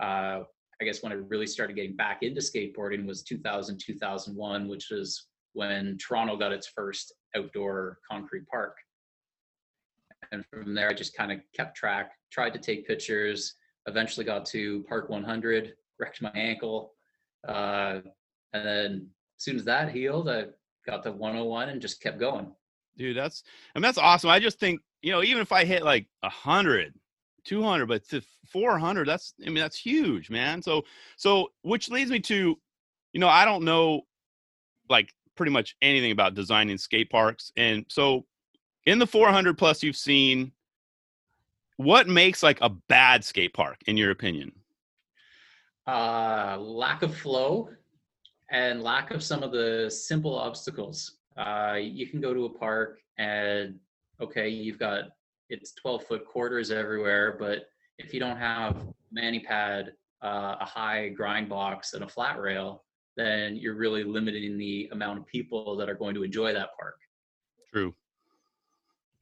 uh, 0.00 0.40
I 0.80 0.84
guess 0.84 1.02
when 1.02 1.10
I 1.12 1.16
really 1.16 1.46
started 1.46 1.74
getting 1.74 1.96
back 1.96 2.22
into 2.22 2.40
skateboarding 2.40 3.06
was 3.06 3.22
2000, 3.22 3.80
2001, 3.84 4.68
which 4.68 4.88
was 4.90 5.26
when 5.54 5.96
Toronto 5.98 6.36
got 6.36 6.52
its 6.52 6.66
first 6.68 7.14
outdoor 7.34 7.98
concrete 8.08 8.46
park 8.46 8.76
and 10.32 10.44
from 10.46 10.74
there 10.74 10.90
i 10.90 10.94
just 10.94 11.16
kind 11.16 11.32
of 11.32 11.40
kept 11.54 11.76
track 11.76 12.12
tried 12.30 12.52
to 12.52 12.58
take 12.58 12.86
pictures 12.86 13.54
eventually 13.86 14.24
got 14.24 14.44
to 14.44 14.84
park 14.88 15.08
100 15.08 15.74
wrecked 15.98 16.22
my 16.22 16.30
ankle 16.34 16.92
uh, 17.48 18.00
and 18.52 18.66
then 18.66 19.08
as 19.38 19.44
soon 19.44 19.56
as 19.56 19.64
that 19.64 19.90
healed 19.90 20.28
i 20.28 20.44
got 20.86 21.02
to 21.02 21.12
101 21.12 21.68
and 21.68 21.80
just 21.80 22.00
kept 22.00 22.18
going 22.18 22.52
dude, 22.96 23.16
that's 23.16 23.42
and 23.74 23.84
that's 23.84 23.98
awesome. 23.98 24.30
I 24.30 24.40
just 24.40 24.58
think 24.58 24.80
you 25.02 25.12
know 25.12 25.22
even 25.22 25.42
if 25.42 25.52
I 25.52 25.64
hit 25.64 25.84
like 25.84 26.06
100, 26.20 26.94
200, 27.44 27.86
but 27.86 28.08
to 28.08 28.22
400, 28.50 29.06
that's 29.06 29.34
I 29.42 29.46
mean 29.46 29.56
that's 29.56 29.78
huge, 29.78 30.30
man. 30.30 30.62
So 30.62 30.82
so 31.16 31.48
which 31.62 31.90
leads 31.90 32.10
me 32.10 32.20
to, 32.20 32.58
you 33.12 33.20
know, 33.20 33.28
I 33.28 33.44
don't 33.44 33.64
know 33.64 34.02
like 34.88 35.12
pretty 35.36 35.52
much 35.52 35.76
anything 35.82 36.12
about 36.12 36.34
designing 36.34 36.78
skate 36.78 37.10
parks, 37.10 37.52
and 37.56 37.84
so 37.88 38.26
in 38.86 38.98
the 38.98 39.06
400 39.06 39.58
plus 39.58 39.82
you've 39.82 39.96
seen, 39.96 40.52
what 41.76 42.08
makes 42.08 42.42
like 42.42 42.58
a 42.62 42.70
bad 42.70 43.24
skate 43.24 43.52
park 43.52 43.78
in 43.86 43.96
your 43.96 44.10
opinion? 44.10 44.52
uh, 45.86 46.56
lack 46.58 47.02
of 47.02 47.14
flow 47.14 47.70
and 48.50 48.82
lack 48.82 49.10
of 49.10 49.22
some 49.22 49.42
of 49.42 49.52
the 49.52 49.90
simple 49.90 50.34
obstacles. 50.34 51.18
Uh, 51.36 51.76
you 51.80 52.06
can 52.06 52.20
go 52.20 52.32
to 52.34 52.46
a 52.46 52.50
park 52.50 52.98
and 53.18 53.78
okay, 54.20 54.48
you've 54.48 54.78
got 54.78 55.04
it's 55.48 55.72
12 55.74 56.04
foot 56.04 56.26
quarters 56.26 56.70
everywhere, 56.70 57.36
but 57.38 57.68
if 57.98 58.12
you 58.12 58.18
don't 58.18 58.36
have 58.36 58.84
manny 59.12 59.40
pad, 59.40 59.92
uh, 60.24 60.56
a 60.60 60.64
high 60.64 61.08
grind 61.10 61.48
box, 61.48 61.92
and 61.92 62.02
a 62.02 62.08
flat 62.08 62.40
rail, 62.40 62.82
then 63.16 63.54
you're 63.54 63.76
really 63.76 64.02
limiting 64.02 64.58
the 64.58 64.88
amount 64.92 65.18
of 65.18 65.26
people 65.26 65.76
that 65.76 65.88
are 65.88 65.94
going 65.94 66.14
to 66.14 66.24
enjoy 66.24 66.52
that 66.52 66.70
park. 66.78 66.96
True. 67.72 67.94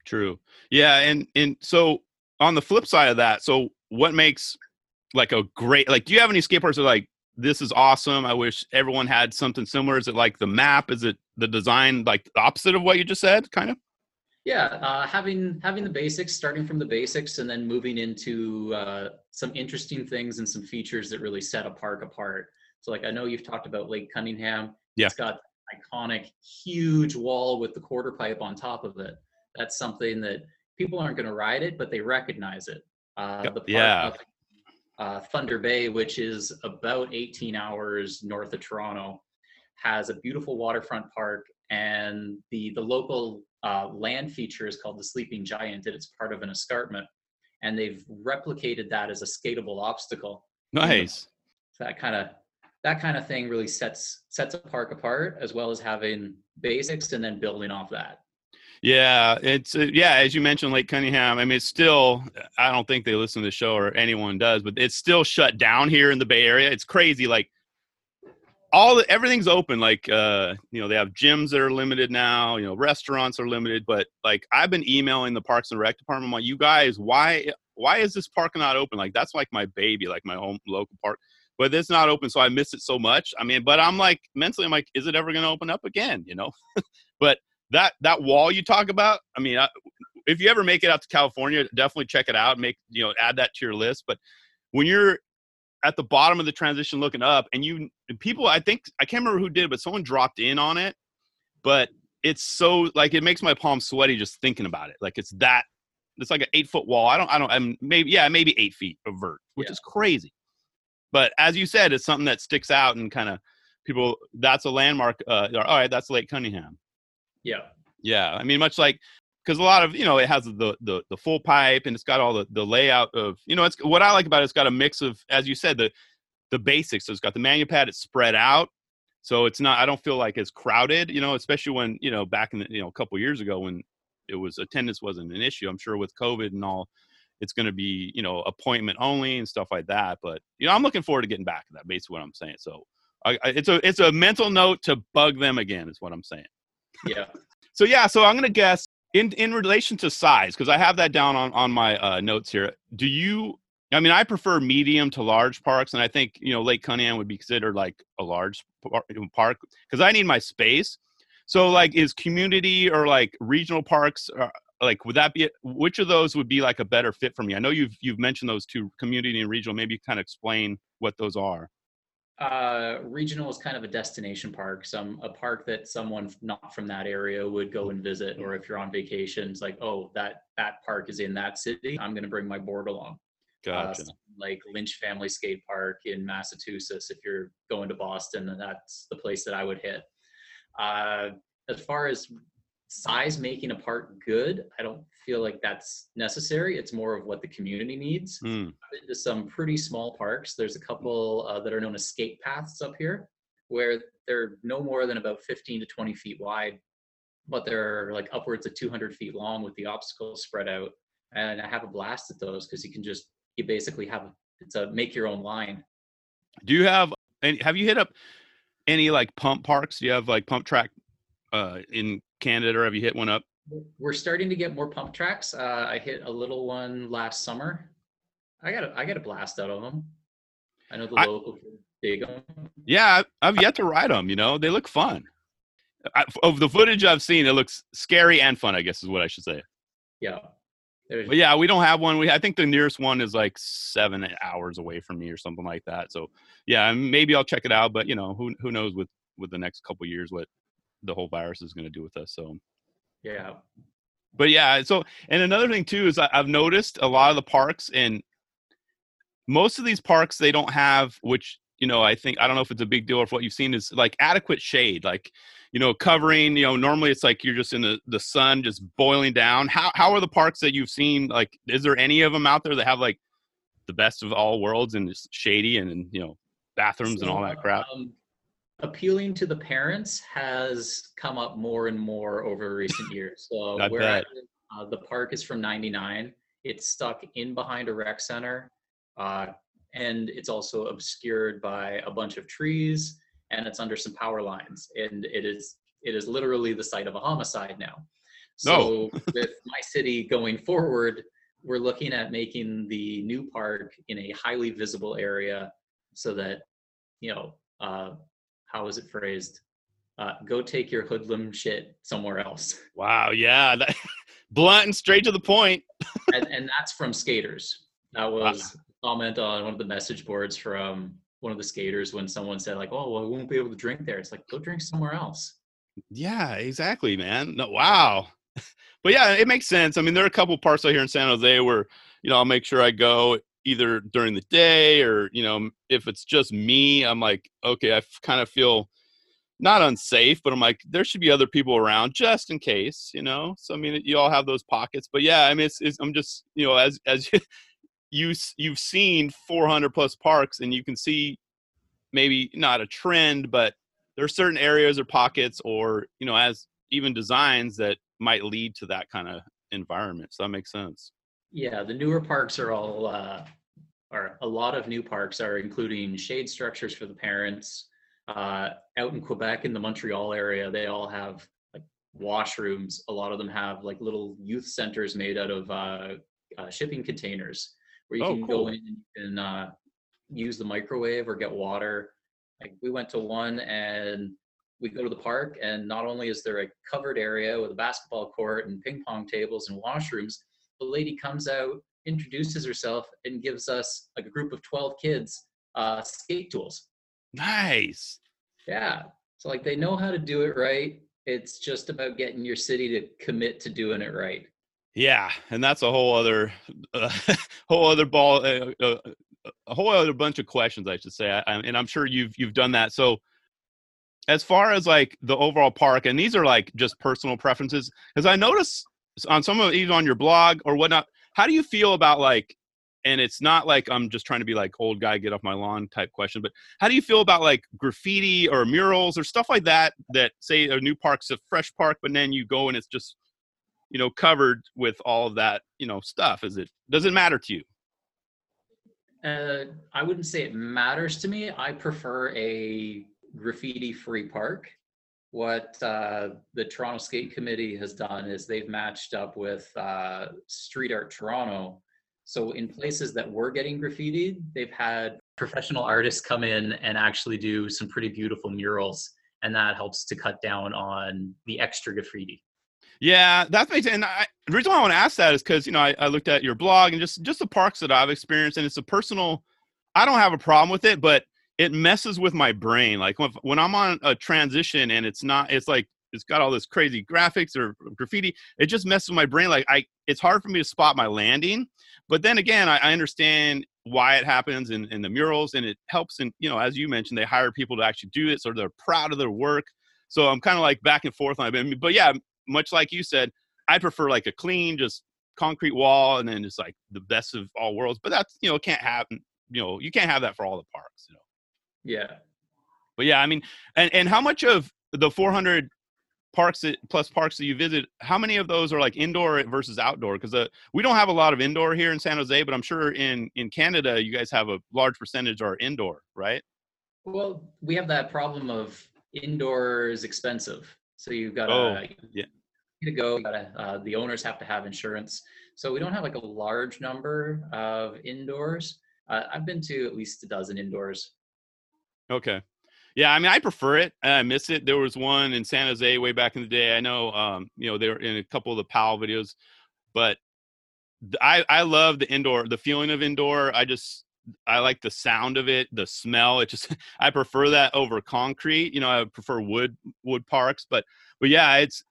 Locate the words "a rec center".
287.89-288.71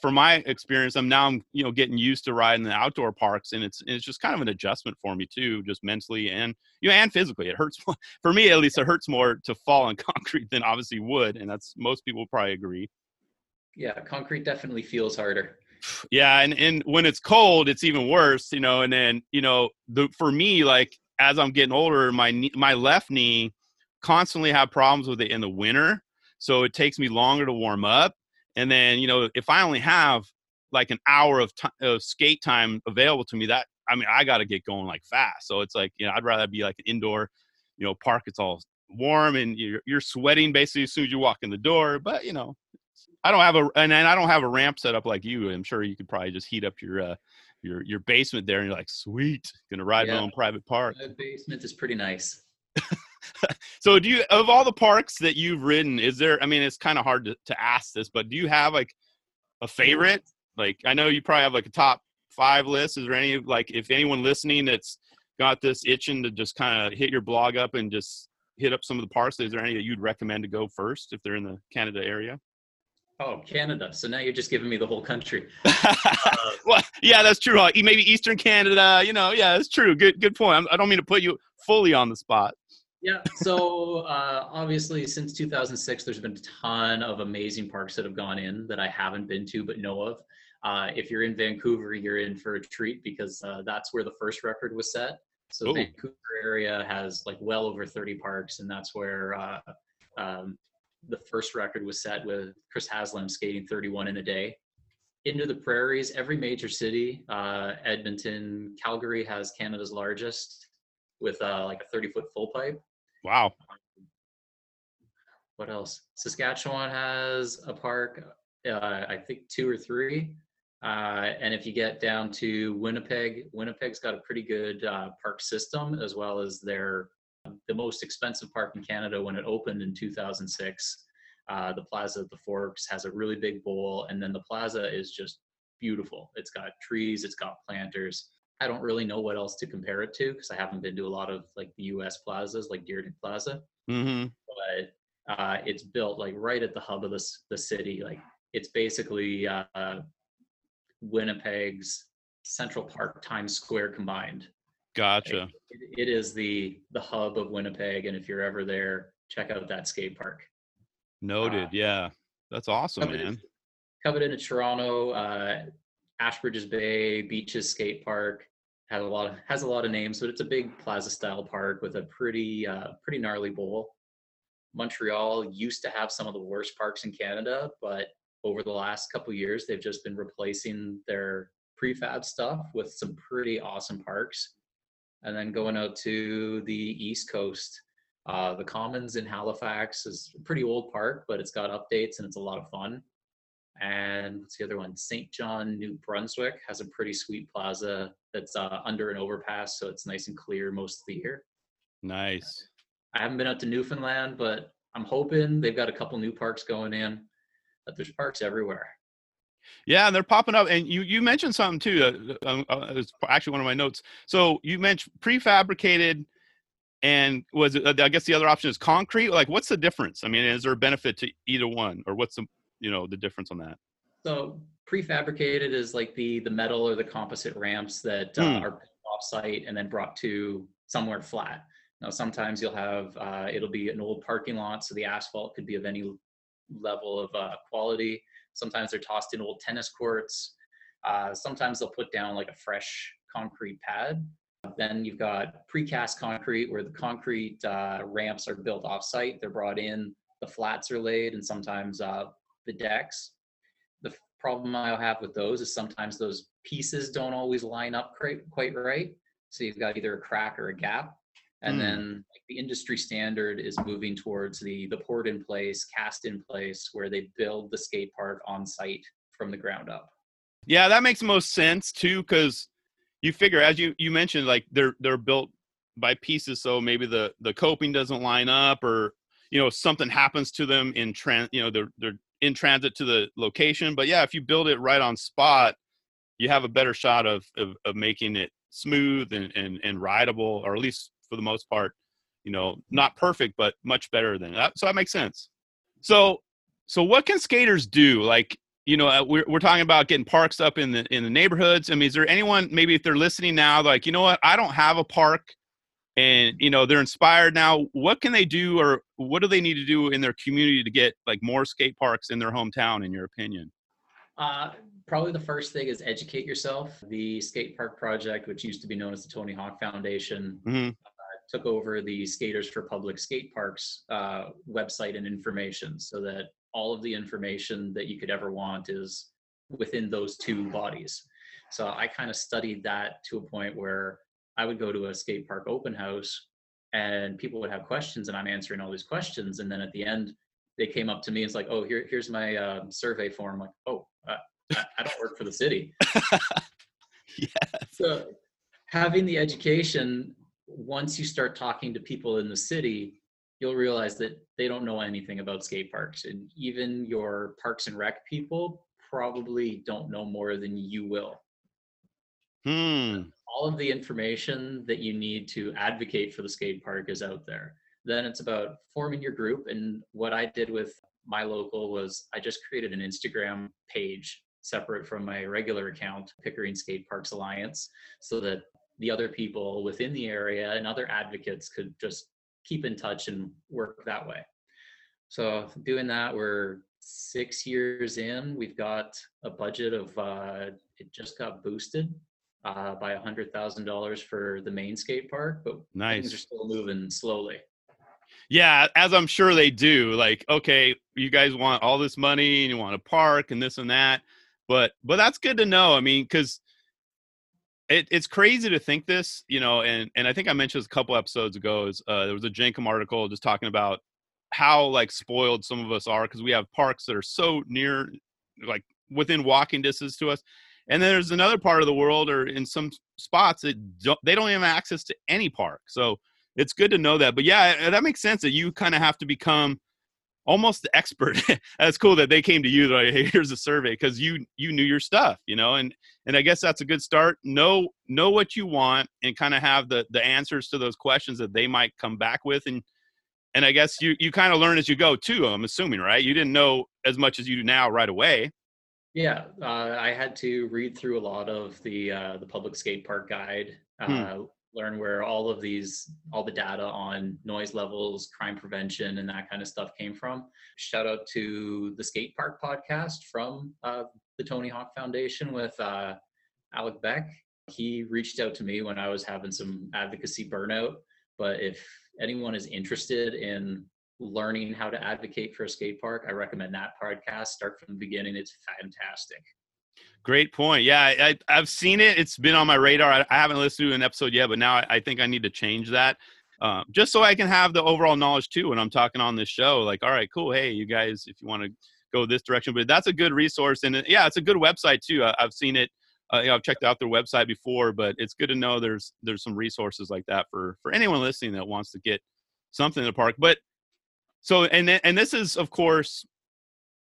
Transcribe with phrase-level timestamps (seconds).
[0.00, 0.96] for my experience.
[0.96, 4.04] I'm now I'm you know getting used to riding the outdoor parks, and it's it's
[4.04, 7.48] just kind of an adjustment for me too, just mentally and you know and physically.
[7.48, 8.78] It hurts more for me at least.
[8.78, 12.52] It hurts more to fall on concrete than obviously wood, and that's most people probably
[12.52, 12.88] agree.
[13.76, 15.58] Yeah, concrete definitely feels harder.
[16.10, 18.82] Yeah, and and when it's cold, it's even worse, you know.
[18.82, 22.74] And then you know, the for me, like as I'm getting older, my knee, my
[22.74, 23.54] left knee
[24.02, 26.02] constantly have problems with it in the winter,
[26.38, 28.14] so it takes me longer to warm up.
[28.58, 30.24] And then you know, if I only have
[30.72, 34.24] like an hour of, ti of skate time available to me, that I mean, I
[34.24, 35.46] got to get going like fast.
[35.46, 37.30] So it's like you know, I'd rather be like an indoor,
[37.76, 38.24] you know, park.
[38.26, 41.56] It's all warm and you're you're sweating basically as soon as you walk in the
[41.56, 42.00] door.
[42.00, 42.56] But you know,
[43.22, 45.50] I don't have a and then I don't have a ramp set up like you.
[45.50, 47.14] I'm sure you could probably just heat up your uh
[47.62, 50.96] your your basement there and you're like, sweet, gonna ride my own private park.
[50.98, 52.42] The basement is pretty nice.
[53.80, 56.76] So do you of all the parks that you've ridden, is there I mean it's
[56.76, 58.94] kind of hard to, to ask this, but do you have like
[59.62, 60.24] a favorite?
[60.56, 62.98] Like I know you probably have like a top five list.
[62.98, 64.98] Is there any like if anyone listening that's
[65.38, 68.84] got this itching to just kind of hit your blog up and just hit up
[68.84, 71.36] some of the parks, is there any that you'd recommend to go first if they're
[71.36, 72.38] in the Canada area?
[73.20, 73.92] Oh, Canada.
[73.92, 75.48] So now you're just giving me the whole country.
[76.64, 77.58] well, yeah, that's true.
[77.58, 79.02] Uh, maybe Eastern Canada.
[79.04, 79.96] You know, yeah, that's true.
[79.96, 80.56] Good, good point.
[80.56, 82.54] I'm, I don't mean to put you fully on the spot.
[83.00, 83.22] Yeah.
[83.36, 88.38] So uh, obviously, since 2006, there's been a ton of amazing parks that have gone
[88.38, 90.20] in that I haven't been to but know of.
[90.64, 94.14] Uh, if you're in Vancouver, you're in for a treat because uh, that's where the
[94.18, 95.20] first record was set.
[95.52, 95.74] So the Ooh.
[95.74, 99.60] Vancouver area has like well over 30 parks, and that's where uh,
[100.18, 100.58] um,
[101.08, 104.56] the first record was set with Chris Haslam skating 31 in a day.
[105.24, 106.10] into the prairies.
[106.12, 110.66] Every major city, uh, Edmonton, Calgary has Canada's largest
[111.20, 112.82] with uh, like a 30 foot full pipe.
[113.24, 113.54] Wow.
[115.56, 116.02] What else?
[116.14, 118.24] Saskatchewan has a park,
[118.68, 120.36] uh, I think two or three.
[120.84, 125.40] Uh, and if you get down to Winnipeg, Winnipeg's got a pretty good uh, park
[125.40, 127.08] system, as well as their
[127.66, 131.04] the most expensive park in Canada when it opened in 2006.
[131.48, 134.94] Uh, the Plaza at the Forks has a really big bowl, and then the plaza
[134.94, 135.38] is just
[135.80, 136.30] beautiful.
[136.36, 138.28] It's got trees, it's got planters.
[138.60, 141.06] I don't really know what else to compare it to because I haven't been to
[141.06, 142.18] a lot of like the U.S.
[142.18, 143.62] plazas, like Deerden Plaza.
[143.88, 144.26] Mm-hmm.
[144.46, 148.02] But uh, it's built like right at the hub of the the city.
[148.02, 148.18] Like
[148.52, 150.00] it's basically uh,
[151.00, 152.06] Winnipeg's
[152.42, 154.48] Central Park, Times Square combined.
[154.96, 155.42] Gotcha.
[155.42, 159.50] Like, it, it is the the hub of Winnipeg, and if you're ever there, check
[159.50, 160.42] out that skate park.
[161.22, 161.64] Noted.
[161.64, 162.08] Uh, yeah,
[162.50, 163.40] that's awesome, coveted, man.
[164.04, 165.66] Coveted in Toronto, uh,
[166.20, 168.44] Ashbridges Bay Beaches Skate Park
[168.90, 171.44] has a lot of has a lot of names, but it's a big plaza style
[171.44, 173.94] park with a pretty uh, pretty gnarly bowl.
[174.74, 178.08] Montreal used to have some of the worst parks in Canada, but
[178.44, 183.60] over the last couple years, they've just been replacing their prefab stuff with some pretty
[183.60, 184.54] awesome parks.
[185.22, 187.82] And then going out to the East Coast,
[188.26, 192.26] uh, the Commons in Halifax is a pretty old park, but it's got updates and
[192.26, 193.02] it's a lot of fun.
[193.80, 194.96] And what's the other one?
[194.96, 195.30] St.
[195.30, 200.06] John, New Brunswick has a pretty sweet plaza that's uh, under an overpass, so it's
[200.06, 201.44] nice and clear most of the year.
[202.02, 202.68] Nice.
[203.14, 206.64] I haven't been out to Newfoundland, but I'm hoping they've got a couple new parks
[206.64, 207.20] going in.
[207.86, 208.86] But there's parks everywhere.
[209.86, 210.68] Yeah, and they're popping up.
[210.68, 212.36] And you you mentioned something too.
[212.42, 214.02] Uh, uh, uh it's actually one of my notes.
[214.26, 216.24] So you mentioned prefabricated,
[217.02, 219.30] and was it, I guess the other option is concrete.
[219.30, 220.24] Like, what's the difference?
[220.24, 222.46] I mean, is there a benefit to either one, or what's the
[222.80, 223.78] you know the difference on that?
[224.26, 224.60] So
[224.90, 228.64] prefabricated is like the the metal or the composite ramps that uh, hmm.
[228.64, 231.64] are off site and then brought to somewhere flat.
[232.00, 235.66] Now sometimes you'll have uh, it'll be an old parking lot, so the asphalt could
[235.66, 236.10] be of any
[236.80, 238.22] level of uh, quality.
[238.54, 240.54] Sometimes they're tossed in old tennis courts.
[241.04, 244.26] Uh, sometimes they'll put down like a fresh concrete pad.
[244.76, 249.40] Then you've got precast concrete where the concrete uh, ramps are built off-site.
[249.40, 252.24] They're brought in, the flats are laid, and sometimes uh,
[252.68, 253.32] the decks.
[254.02, 258.48] The problem I'll have with those is sometimes those pieces don't always line up quite,
[258.50, 259.10] quite right.
[259.50, 261.16] So you've got either a crack or a gap.
[261.62, 261.80] And mm.
[261.80, 266.40] then like, the industry standard is moving towards the the poured in place, cast in
[266.48, 269.04] place, where they build the skate park on site
[269.36, 270.08] from the ground up.
[270.66, 272.68] Yeah, that makes most sense too, because
[273.22, 275.50] you figure as you you mentioned, like they're they're built
[275.96, 279.14] by pieces, so maybe the the coping doesn't line up, or
[279.50, 283.04] you know something happens to them in trans, you know they're they're in transit to
[283.04, 283.94] the location.
[283.94, 285.74] But yeah, if you build it right on spot,
[286.38, 290.62] you have a better shot of of, of making it smooth and, and and rideable,
[290.64, 291.92] or at least for the most part,
[292.44, 294.72] you know, not perfect, but much better than that.
[294.78, 295.50] So that makes sense.
[296.00, 296.38] So,
[296.86, 298.22] so what can skaters do?
[298.22, 301.30] Like, you know, uh, we're, we're talking about getting parks up in the in the
[301.30, 301.90] neighborhoods.
[301.90, 304.56] I mean, is there anyone maybe if they're listening now, like, you know what, I
[304.56, 305.42] don't have a park,
[306.18, 307.86] and you know they're inspired now.
[307.92, 310.90] What can they do, or what do they need to do in their community to
[310.90, 313.04] get like more skate parks in their hometown?
[313.04, 313.70] In your opinion?
[314.36, 314.70] Uh,
[315.06, 317.02] probably the first thing is educate yourself.
[317.08, 320.90] The skate park project, which used to be known as the Tony Hawk Foundation, mm-hmm
[321.48, 326.92] took over the Skaters for Public Skate Parks uh, website and information so that all
[326.92, 329.30] of the information that you could ever want is
[329.70, 331.24] within those two bodies.
[331.70, 334.18] So I kind of studied that to a point where
[334.58, 336.48] I would go to a skate park open house
[336.92, 339.60] and people would have questions and I'm answering all these questions.
[339.60, 340.32] And then at the end,
[340.76, 343.60] they came up to me and it's like, oh, here, here's my uh, survey form.
[343.60, 344.36] like, oh, uh,
[344.74, 345.94] I, I don't work for the city.
[347.38, 347.48] yeah.
[347.92, 348.26] So
[348.86, 350.34] having the education
[350.66, 353.14] once you start talking to people in the city,
[353.60, 356.24] you'll realize that they don't know anything about skate parks.
[356.24, 361.40] And even your parks and rec people probably don't know more than you will.
[362.64, 363.22] Hmm.
[363.52, 367.46] All of the information that you need to advocate for the skate park is out
[367.46, 367.74] there.
[368.04, 369.66] Then it's about forming your group.
[369.68, 370.92] And what I did with
[371.26, 376.74] my local was I just created an Instagram page separate from my regular account, Pickering
[376.74, 378.62] Skate Parks Alliance, so that
[378.98, 382.26] the other people within the area and other advocates could just
[382.64, 384.44] keep in touch and work that way.
[385.28, 388.56] So doing that, we're six years in.
[388.56, 392.12] We've got a budget of uh, it just got boosted
[392.64, 396.22] uh, by a hundred thousand dollars for the main skate park, but nice.
[396.22, 397.56] things are still moving slowly.
[398.50, 400.12] Yeah, as I'm sure they do.
[400.12, 403.78] Like, okay, you guys want all this money and you want a park and this
[403.78, 404.22] and that
[404.68, 405.94] but but that's good to know.
[405.94, 406.60] I mean, because
[407.88, 410.86] it, it's crazy to think this, you know, and and I think I mentioned this
[410.86, 411.86] a couple episodes ago.
[411.86, 414.00] Is uh, there was a Jenkem article just talking about
[414.50, 418.12] how like spoiled some of us are because we have parks that are so near,
[418.64, 420.42] like within walking distance to us,
[420.88, 424.34] and then there's another part of the world or in some spots that don't, they
[424.34, 425.80] don't have access to any park.
[425.86, 426.16] So
[426.56, 427.34] it's good to know that.
[427.34, 429.78] But yeah, uh, that makes sense that you kind of have to become
[430.46, 431.38] almost the expert.
[431.78, 432.88] that's cool that they came to you.
[432.88, 435.94] Like, hey, here's a survey because you you knew your stuff, you know, and
[436.26, 437.38] and I guess that's a good start.
[437.44, 441.38] Know know what you want and kind of have the the answers to those questions
[441.38, 442.82] that they might come back with, and
[443.54, 445.46] and I guess you you kind of learn as you go too.
[445.46, 446.24] I'm assuming, right?
[446.24, 448.50] You didn't know as much as you do now right away.
[449.18, 453.04] Yeah, uh, I had to read through a lot of the uh, the public skate
[453.04, 453.76] park guide.
[454.00, 454.12] Hmm.
[454.12, 454.42] Uh, hmm
[454.74, 459.48] learn where all of these all the data on noise levels crime prevention and that
[459.48, 460.44] kind of stuff came from
[460.76, 464.02] shout out to the skate park podcast from uh,
[464.36, 466.14] the tony hawk foundation with uh,
[466.74, 467.30] alec beck
[467.66, 470.96] he reached out to me when i was having some advocacy burnout
[471.38, 471.88] but if
[472.20, 473.84] anyone is interested in
[474.20, 477.98] learning how to advocate for a skate park i recommend that podcast start from the
[477.98, 479.42] beginning it's fantastic
[480.24, 480.84] Great point.
[480.84, 482.18] Yeah, I, have seen it.
[482.18, 483.10] It's been on my radar.
[483.10, 485.42] I, I, haven't listened to an episode yet, but now I, I think I need
[485.44, 486.16] to change that,
[486.60, 489.48] uh, just so I can have the overall knowledge too when I'm talking on this
[489.48, 489.80] show.
[489.80, 490.52] Like, all right, cool.
[490.52, 491.70] Hey, you guys, if you want to
[492.12, 495.24] go this direction, but that's a good resource, and yeah, it's a good website too.
[495.24, 495.90] I, have seen it.
[496.32, 499.14] Uh, you know, I've checked out their website before, but it's good to know there's
[499.22, 502.20] there's some resources like that for for anyone listening that wants to get
[502.72, 503.36] something in the park.
[503.38, 503.56] But
[504.48, 506.24] so and and this is of course